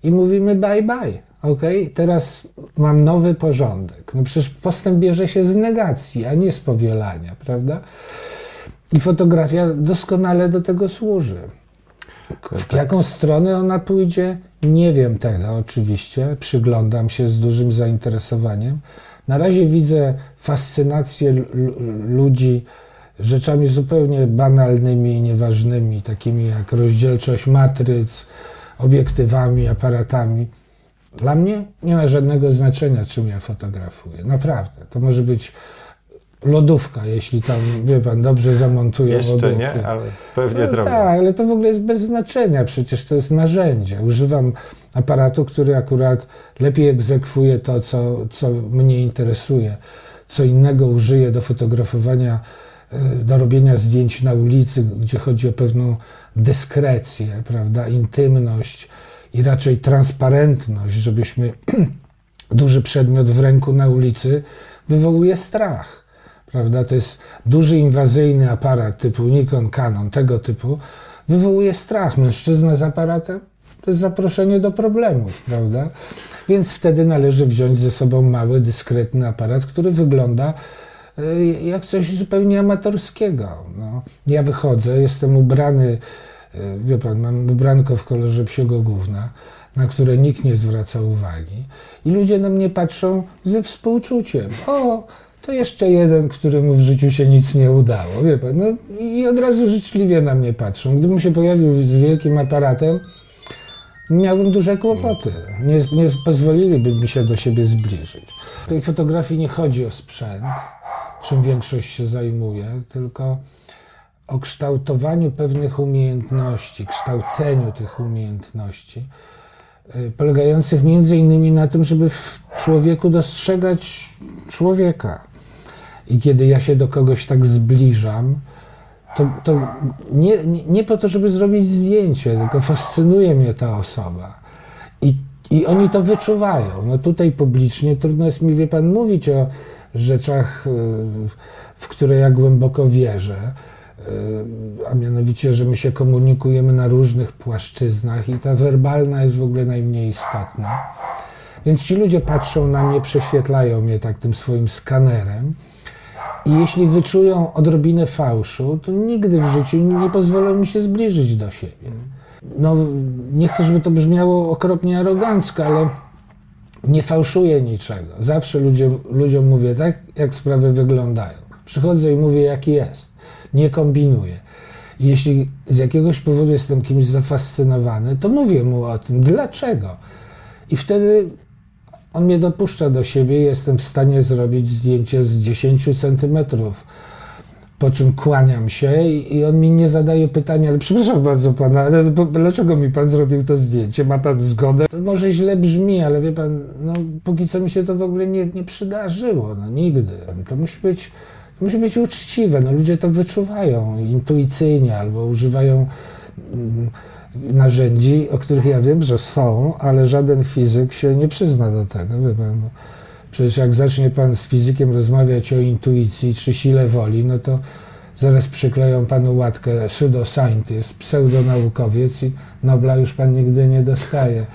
[0.03, 1.32] i mówimy bye bye.
[1.41, 1.62] Ok,
[1.93, 2.47] teraz
[2.78, 4.12] mam nowy porządek.
[4.16, 7.82] No przecież postęp bierze się z negacji, a nie z powielania, prawda?
[8.93, 11.39] I fotografia doskonale do tego służy.
[12.51, 12.74] W tak.
[12.74, 16.36] jaką stronę ona pójdzie, nie wiem tego oczywiście.
[16.39, 18.80] Przyglądam się z dużym zainteresowaniem.
[19.28, 21.34] Na razie widzę fascynację
[22.07, 22.66] ludzi
[23.20, 28.26] rzeczami zupełnie banalnymi i nieważnymi, takimi jak rozdzielczość matryc,
[28.78, 30.47] obiektywami, aparatami.
[31.18, 34.24] Dla mnie nie ma żadnego znaczenia, czym ja fotografuję.
[34.24, 34.86] Naprawdę.
[34.89, 35.53] To może być
[36.45, 39.59] lodówka, jeśli tam, wie pan, dobrze zamontują Jeszcze obiekty.
[39.59, 40.01] nie, ale
[40.35, 40.89] pewnie no, zrobią.
[40.89, 44.01] Tak, ale to w ogóle jest bez znaczenia, przecież to jest narzędzie.
[44.01, 44.53] Używam
[44.93, 46.27] aparatu, który akurat
[46.59, 49.77] lepiej egzekwuje to, co, co mnie interesuje.
[50.27, 52.39] Co innego użyję do fotografowania,
[52.91, 55.95] e, do robienia zdjęć na ulicy, gdzie chodzi o pewną
[56.35, 58.89] dyskrecję, prawda, intymność
[59.33, 61.53] i raczej transparentność, żebyśmy
[62.51, 64.43] duży przedmiot w ręku na ulicy
[64.87, 66.01] wywołuje strach
[66.52, 66.84] prawda?
[66.84, 70.80] To jest duży inwazyjny aparat typu Nikon, Canon, tego typu,
[71.28, 72.18] wywołuje strach.
[72.18, 73.39] Mężczyzna z aparatem
[73.82, 75.89] to jest zaproszenie do problemów, prawda?
[76.49, 80.54] Więc wtedy należy wziąć ze sobą mały, dyskretny aparat, który wygląda
[81.18, 83.49] e, jak coś zupełnie amatorskiego.
[83.78, 84.02] No.
[84.28, 85.99] Ja wychodzę, jestem ubrany,
[86.54, 89.30] e, wie pan, mam ubranko w kolorze psiego gówna,
[89.76, 91.66] na które nikt nie zwraca uwagi.
[92.06, 94.49] I ludzie na mnie patrzą ze współczuciem.
[94.68, 95.08] O,
[95.41, 98.65] to jeszcze jeden, któremu w życiu się nic nie udało, wie pan, no
[98.99, 100.97] i od razu życzliwie na mnie patrzą.
[100.97, 102.99] Gdybym się pojawił z wielkim aparatem,
[104.09, 105.31] miałbym duże kłopoty.
[105.63, 108.25] Nie, nie pozwoliliby mi się do siebie zbliżyć.
[108.65, 110.43] W tej fotografii nie chodzi o sprzęt,
[111.23, 113.37] czym większość się zajmuje, tylko
[114.27, 119.03] o kształtowaniu pewnych umiejętności, kształceniu tych umiejętności,
[119.95, 124.09] y, polegających między innymi na tym, żeby w człowieku dostrzegać
[124.49, 125.30] człowieka,
[126.12, 128.36] i kiedy ja się do kogoś tak zbliżam,
[129.16, 129.68] to, to
[130.12, 134.39] nie, nie, nie po to, żeby zrobić zdjęcie, tylko fascynuje mnie ta osoba.
[135.01, 135.16] I,
[135.51, 136.86] I oni to wyczuwają.
[136.86, 139.47] No tutaj publicznie trudno jest mi, wie pan, mówić o
[139.95, 140.70] rzeczach, y,
[141.76, 143.53] w które ja głęboko wierzę,
[143.99, 144.12] y,
[144.91, 149.66] a mianowicie, że my się komunikujemy na różnych płaszczyznach i ta werbalna jest w ogóle
[149.66, 150.70] najmniej istotna.
[151.66, 155.53] Więc ci ludzie patrzą na mnie, prześwietlają mnie tak tym swoim skanerem
[156.45, 161.51] i jeśli wyczują odrobinę fałszu, to nigdy w życiu nie pozwolą mi się zbliżyć do
[161.51, 161.91] siebie.
[162.57, 162.75] No,
[163.33, 165.89] nie chcę, żeby to brzmiało okropnie arogancko, ale
[166.83, 168.13] nie fałszuję niczego.
[168.19, 171.37] Zawsze ludziom, ludziom mówię tak, jak sprawy wyglądają.
[171.65, 173.13] Przychodzę i mówię, jaki jest.
[173.53, 174.39] Nie kombinuję.
[174.99, 179.97] Jeśli z jakiegoś powodu jestem kimś zafascynowany, to mówię mu o tym, dlaczego.
[180.69, 181.29] I wtedy
[182.14, 186.86] on mnie dopuszcza do siebie jestem w stanie zrobić zdjęcie z 10 centymetrów.
[187.80, 192.03] Po czym kłaniam się i on mi nie zadaje pytania, ale przepraszam bardzo pana, ale
[192.32, 194.05] dlaczego mi pan zrobił to zdjęcie?
[194.05, 194.88] Ma pan zgodę?
[194.88, 196.93] To może źle brzmi, ale wie pan, no
[197.24, 200.14] póki co mi się to w ogóle nie, nie przydarzyło, no nigdy.
[200.49, 201.12] To musi być,
[201.59, 205.88] to musi być uczciwe, no ludzie to wyczuwają intuicyjnie albo używają...
[206.53, 206.89] Mm,
[207.36, 212.21] narzędzi, o których ja wiem, że są, ale żaden fizyk się nie przyzna do tego.
[212.21, 212.61] Wie pan,
[213.32, 217.59] przecież jak zacznie pan z fizykiem rozmawiać o intuicji czy sile woli, no to
[218.15, 222.32] zaraz przykleją panu łatkę pseudo-scientist, pseudonaukowiec i
[222.63, 224.45] Nobla już pan nigdy nie dostaje,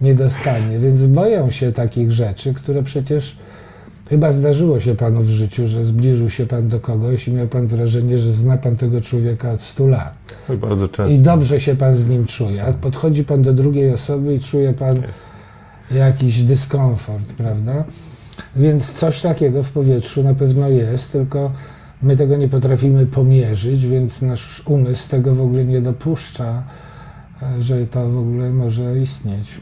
[0.00, 0.78] nie dostanie.
[0.78, 3.36] Więc boją się takich rzeczy, które przecież
[4.08, 7.66] Chyba zdarzyło się panu w życiu, że zbliżył się pan do kogoś i miał pan
[7.66, 10.36] wrażenie, że zna pan tego człowieka od 100 lat.
[10.54, 11.14] I bardzo często.
[11.14, 12.64] I dobrze się pan z nim czuje.
[12.64, 15.24] A podchodzi pan do drugiej osoby i czuje pan Jest.
[15.90, 17.84] jakiś dyskomfort, prawda?
[18.56, 21.50] Więc coś takiego w powietrzu na pewno jest, tylko
[22.02, 26.62] my tego nie potrafimy pomierzyć, więc nasz umysł tego w ogóle nie dopuszcza,
[27.58, 29.60] że to w ogóle może istnieć.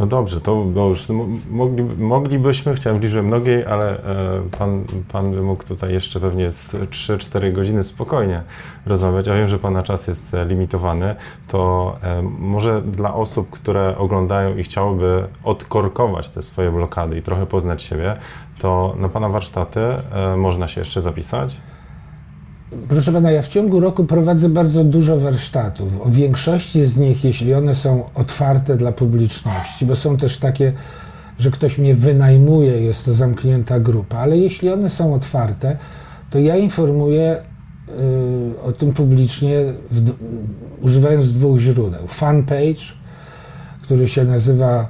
[0.00, 1.08] No dobrze, to już
[1.50, 6.52] mogli, moglibyśmy, chciałem w liczbie mnogiej, ale e, pan, pan by mógł tutaj jeszcze pewnie
[6.52, 8.42] z 3-4 godziny spokojnie
[8.86, 9.26] rozmawiać.
[9.26, 11.14] Ja wiem, że Pana czas jest e, limitowany,
[11.48, 17.46] to e, może dla osób, które oglądają i chciałyby odkorkować te swoje blokady i trochę
[17.46, 18.14] poznać siebie,
[18.58, 19.80] to na Pana warsztaty
[20.36, 21.60] można się jeszcze zapisać?
[22.88, 26.00] Proszę pana, ja w ciągu roku prowadzę bardzo dużo warsztatów.
[26.00, 30.72] O większości z nich, jeśli one są otwarte dla publiczności, bo są też takie,
[31.38, 35.76] że ktoś mnie wynajmuje, jest to zamknięta grupa, ale jeśli one są otwarte,
[36.30, 37.42] to ja informuję
[37.88, 39.58] y, o tym publicznie,
[39.90, 40.12] w,
[40.80, 42.06] używając dwóch źródeł.
[42.06, 42.82] Fanpage,
[43.82, 44.88] który się nazywa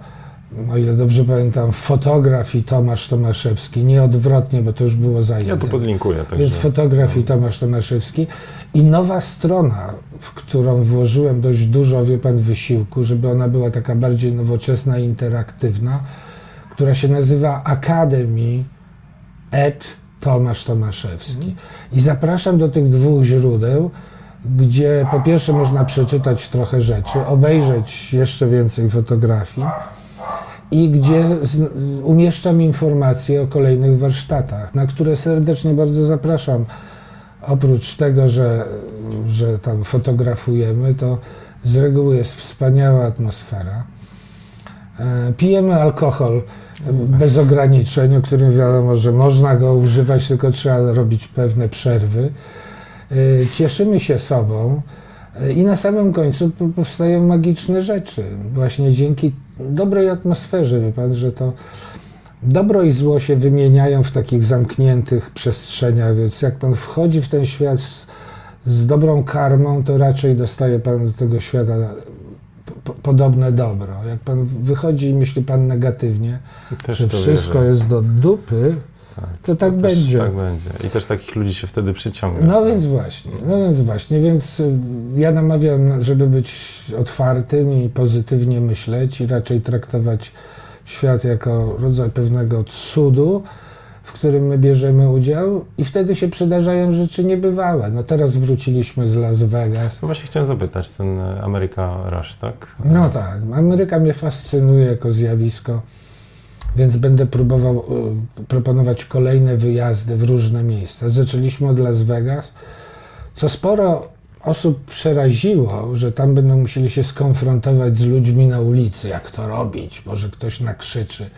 [0.73, 5.51] o ile dobrze pamiętam, fotograf i Tomasz Tomaszewski, nie odwrotnie, bo to już było zajęte.
[5.51, 6.19] Ja to podlinkuję.
[6.19, 6.37] Także.
[6.37, 8.27] Więc fotograf i Tomasz Tomaszewski
[8.75, 13.95] i nowa strona, w którą włożyłem dość dużo, wie pan, wysiłku, żeby ona była taka
[13.95, 16.01] bardziej nowoczesna interaktywna,
[16.71, 18.65] która się nazywa Academy
[19.51, 21.57] et Tomasz Tomaszewski.
[21.93, 23.91] I zapraszam do tych dwóch źródeł,
[24.57, 29.67] gdzie po pierwsze można przeczytać trochę rzeczy, obejrzeć jeszcze więcej fotografii,
[30.71, 31.25] i gdzie
[32.03, 36.65] umieszczam informacje o kolejnych warsztatach, na które serdecznie bardzo zapraszam.
[37.43, 38.65] Oprócz tego, że,
[39.27, 41.19] że tam fotografujemy, to
[41.63, 43.85] z reguły jest wspaniała atmosfera.
[45.01, 46.43] E, pijemy alkohol
[47.07, 52.33] bez ograniczeń, o którym wiadomo, że można go używać, tylko trzeba robić pewne przerwy.
[53.11, 53.17] E,
[53.53, 54.83] cieszymy się sobą.
[55.57, 58.25] I na samym końcu powstają magiczne rzeczy.
[58.53, 61.53] Właśnie dzięki dobrej atmosferze, wie pan, że to
[62.43, 67.45] dobro i zło się wymieniają w takich zamkniętych przestrzeniach, więc jak pan wchodzi w ten
[67.45, 68.07] świat z,
[68.65, 71.75] z dobrą karmą, to raczej dostaje pan do tego świata
[73.03, 74.05] podobne dobro.
[74.05, 76.39] Jak pan wychodzi i myśli pan negatywnie,
[76.87, 78.77] Też że wszystko jest do dupy,
[79.17, 80.19] tak, to, to tak będzie.
[80.19, 80.71] Tak będzie.
[80.85, 82.41] I też takich ludzi się wtedy przyciąga.
[82.41, 82.69] No tak?
[82.69, 84.79] więc właśnie, no więc właśnie, więc y,
[85.17, 86.55] ja namawiam, żeby być
[86.99, 90.33] otwartym i pozytywnie myśleć i raczej traktować
[90.85, 93.43] świat jako rodzaj pewnego cudu,
[94.03, 97.91] w którym my bierzemy udział i wtedy się przydarzają rzeczy niebywałe.
[97.91, 100.03] No teraz wróciliśmy z Las Vegas.
[100.03, 102.67] No właśnie chciałem zapytać, ten Ameryka Rush, tak?
[102.85, 105.83] No tak, Ameryka mnie fascynuje jako zjawisko
[106.77, 107.79] więc będę próbował
[108.41, 111.09] y, proponować kolejne wyjazdy w różne miejsca.
[111.09, 112.55] Zaczęliśmy od Las Vegas,
[113.35, 114.09] co sporo
[114.43, 120.07] osób przeraziło, że tam będą musieli się skonfrontować z ludźmi na ulicy, jak to robić,
[120.07, 121.31] może ktoś nakrzyczy.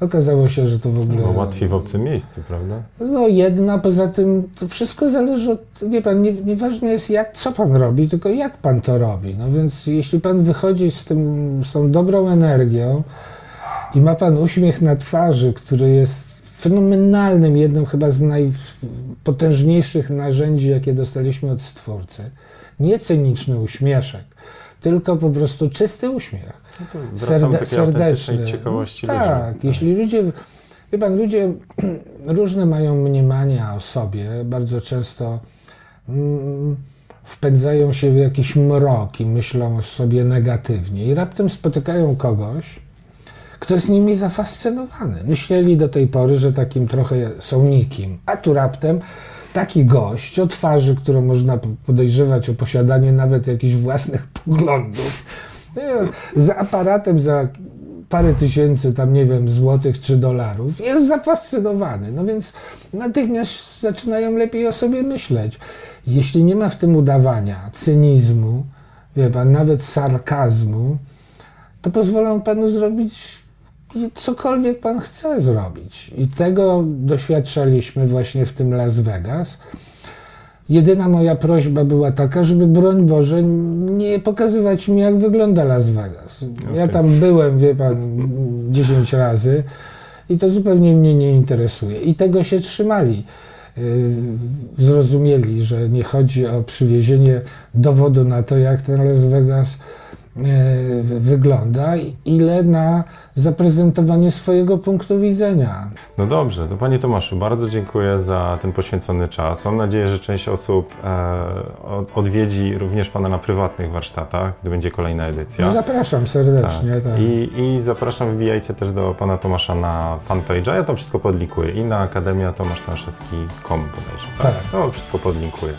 [0.00, 1.22] Okazało się, że to w ogóle.
[1.22, 2.82] No, łatwiej w obcym miejscu, prawda?
[3.00, 5.60] No, jedna, poza tym to wszystko zależy od.
[5.90, 9.34] Wie pan, nie, nieważne jest, jak, co pan robi, tylko jak pan to robi.
[9.38, 13.02] No więc, jeśli pan wychodzi z, tym, z tą dobrą energią,
[13.94, 20.94] i ma pan uśmiech na twarzy, który jest fenomenalnym, jednym chyba z najpotężniejszych narzędzi, jakie
[20.94, 22.30] dostaliśmy od Stwórcy.
[22.80, 24.24] Nie cyniczny uśmieszek,
[24.80, 26.62] tylko po prostu czysty uśmiech.
[27.12, 28.46] No Serde serdeczny.
[28.46, 29.66] ciekawości Tak, ludzi.
[29.66, 30.22] jeśli ludzie,
[30.92, 31.52] wie pan, ludzie
[32.38, 35.38] różne mają mniemania o sobie, bardzo często
[36.08, 36.76] mm,
[37.22, 42.80] wpędzają się w jakiś mrok i myślą o sobie negatywnie i raptem spotykają kogoś,
[43.58, 45.20] kto jest nimi zafascynowany.
[45.26, 49.00] Myśleli do tej pory, że takim trochę są nikim, a tu raptem
[49.52, 55.24] taki gość o twarzy, którą można podejrzewać o posiadanie nawet jakichś własnych poglądów,
[56.36, 57.48] z aparatem za
[58.08, 62.12] parę tysięcy tam, nie wiem, złotych czy dolarów, jest zafascynowany.
[62.12, 62.52] No więc
[62.92, 65.58] natychmiast zaczynają lepiej o sobie myśleć.
[66.06, 68.64] Jeśli nie ma w tym udawania, cynizmu,
[69.16, 70.96] wie pan, nawet sarkazmu,
[71.82, 73.47] to pozwolą panu zrobić
[74.14, 76.10] cokolwiek pan chce zrobić.
[76.18, 79.58] I tego doświadczaliśmy właśnie w tym Las Vegas.
[80.68, 86.42] Jedyna moja prośba była taka, żeby broń Boże nie pokazywać mi, jak wygląda Las Vegas.
[86.42, 86.76] Okay.
[86.76, 87.96] Ja tam byłem, wie pan,
[88.70, 89.62] 10 razy
[90.30, 92.00] i to zupełnie mnie nie interesuje.
[92.00, 93.24] I tego się trzymali.
[93.76, 93.82] Yy,
[94.78, 97.40] zrozumieli, że nie chodzi o przywiezienie
[97.74, 99.78] dowodu na to, jak ten Las Vegas
[100.44, 101.94] E, wygląda,
[102.24, 103.04] ile na
[103.38, 105.90] zaprezentowanie swojego punktu widzenia.
[106.18, 109.64] No dobrze, to Panie Tomaszu, bardzo dziękuję za ten poświęcony czas.
[109.64, 115.26] Mam nadzieję, że część osób e, odwiedzi również Pana na prywatnych warsztatach, gdy będzie kolejna
[115.26, 115.66] edycja.
[115.66, 116.94] No zapraszam serdecznie.
[116.94, 117.02] Tak.
[117.02, 117.20] Tak.
[117.20, 120.74] I, I zapraszam, wbijajcie też do Pana Tomasza na fanpage'a.
[120.74, 124.26] Ja to wszystko podlikuję i na Akademia Tomasz Tomaszewski.com bodajże.
[124.38, 124.54] Tak?
[124.54, 124.72] tak?
[124.72, 125.72] To wszystko podlinkuję.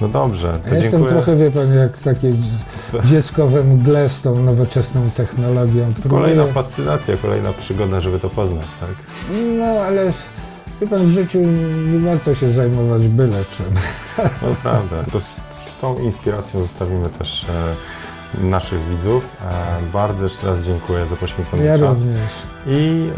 [0.00, 2.32] No dobrze, to ja Jestem trochę, wie Pan, jak takie
[3.10, 5.90] dziecko we mgle z tą nowoczesną technologią.
[6.10, 6.52] Kolejna Próbuję-
[7.22, 8.90] kolejna przygoda, żeby to poznać, tak?
[9.58, 10.10] No ale
[10.80, 11.38] wie pan, w życiu
[11.92, 13.66] nie warto się zajmować byle czym.
[14.42, 15.04] No prawda.
[15.12, 19.36] To z, z tą inspiracją zostawimy też e, naszych widzów.
[19.50, 21.98] E, bardzo jeszcze raz dziękuję za poświęcony Ja czas.
[21.98, 22.30] również.
[22.66, 23.08] I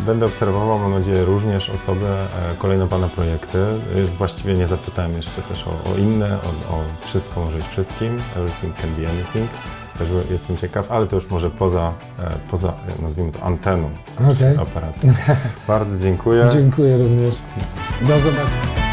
[0.00, 2.26] e, będę obserwował, mam nadzieję, również osoby, e,
[2.58, 3.58] kolejne Pana projekty.
[3.58, 6.38] E, Właściwie nie zapytałem jeszcze też o, o inne,
[6.70, 9.50] o, o wszystko może być wszystkim, everything can be anything.
[9.98, 14.56] Też jestem ciekaw, ale to już może poza, e, poza e, nazwijmy to, anteną Okej.
[14.56, 15.00] aparatu.
[15.68, 16.48] Bardzo dziękuję.
[16.52, 17.34] Dziękuję również.
[18.00, 18.87] Do zobaczenia.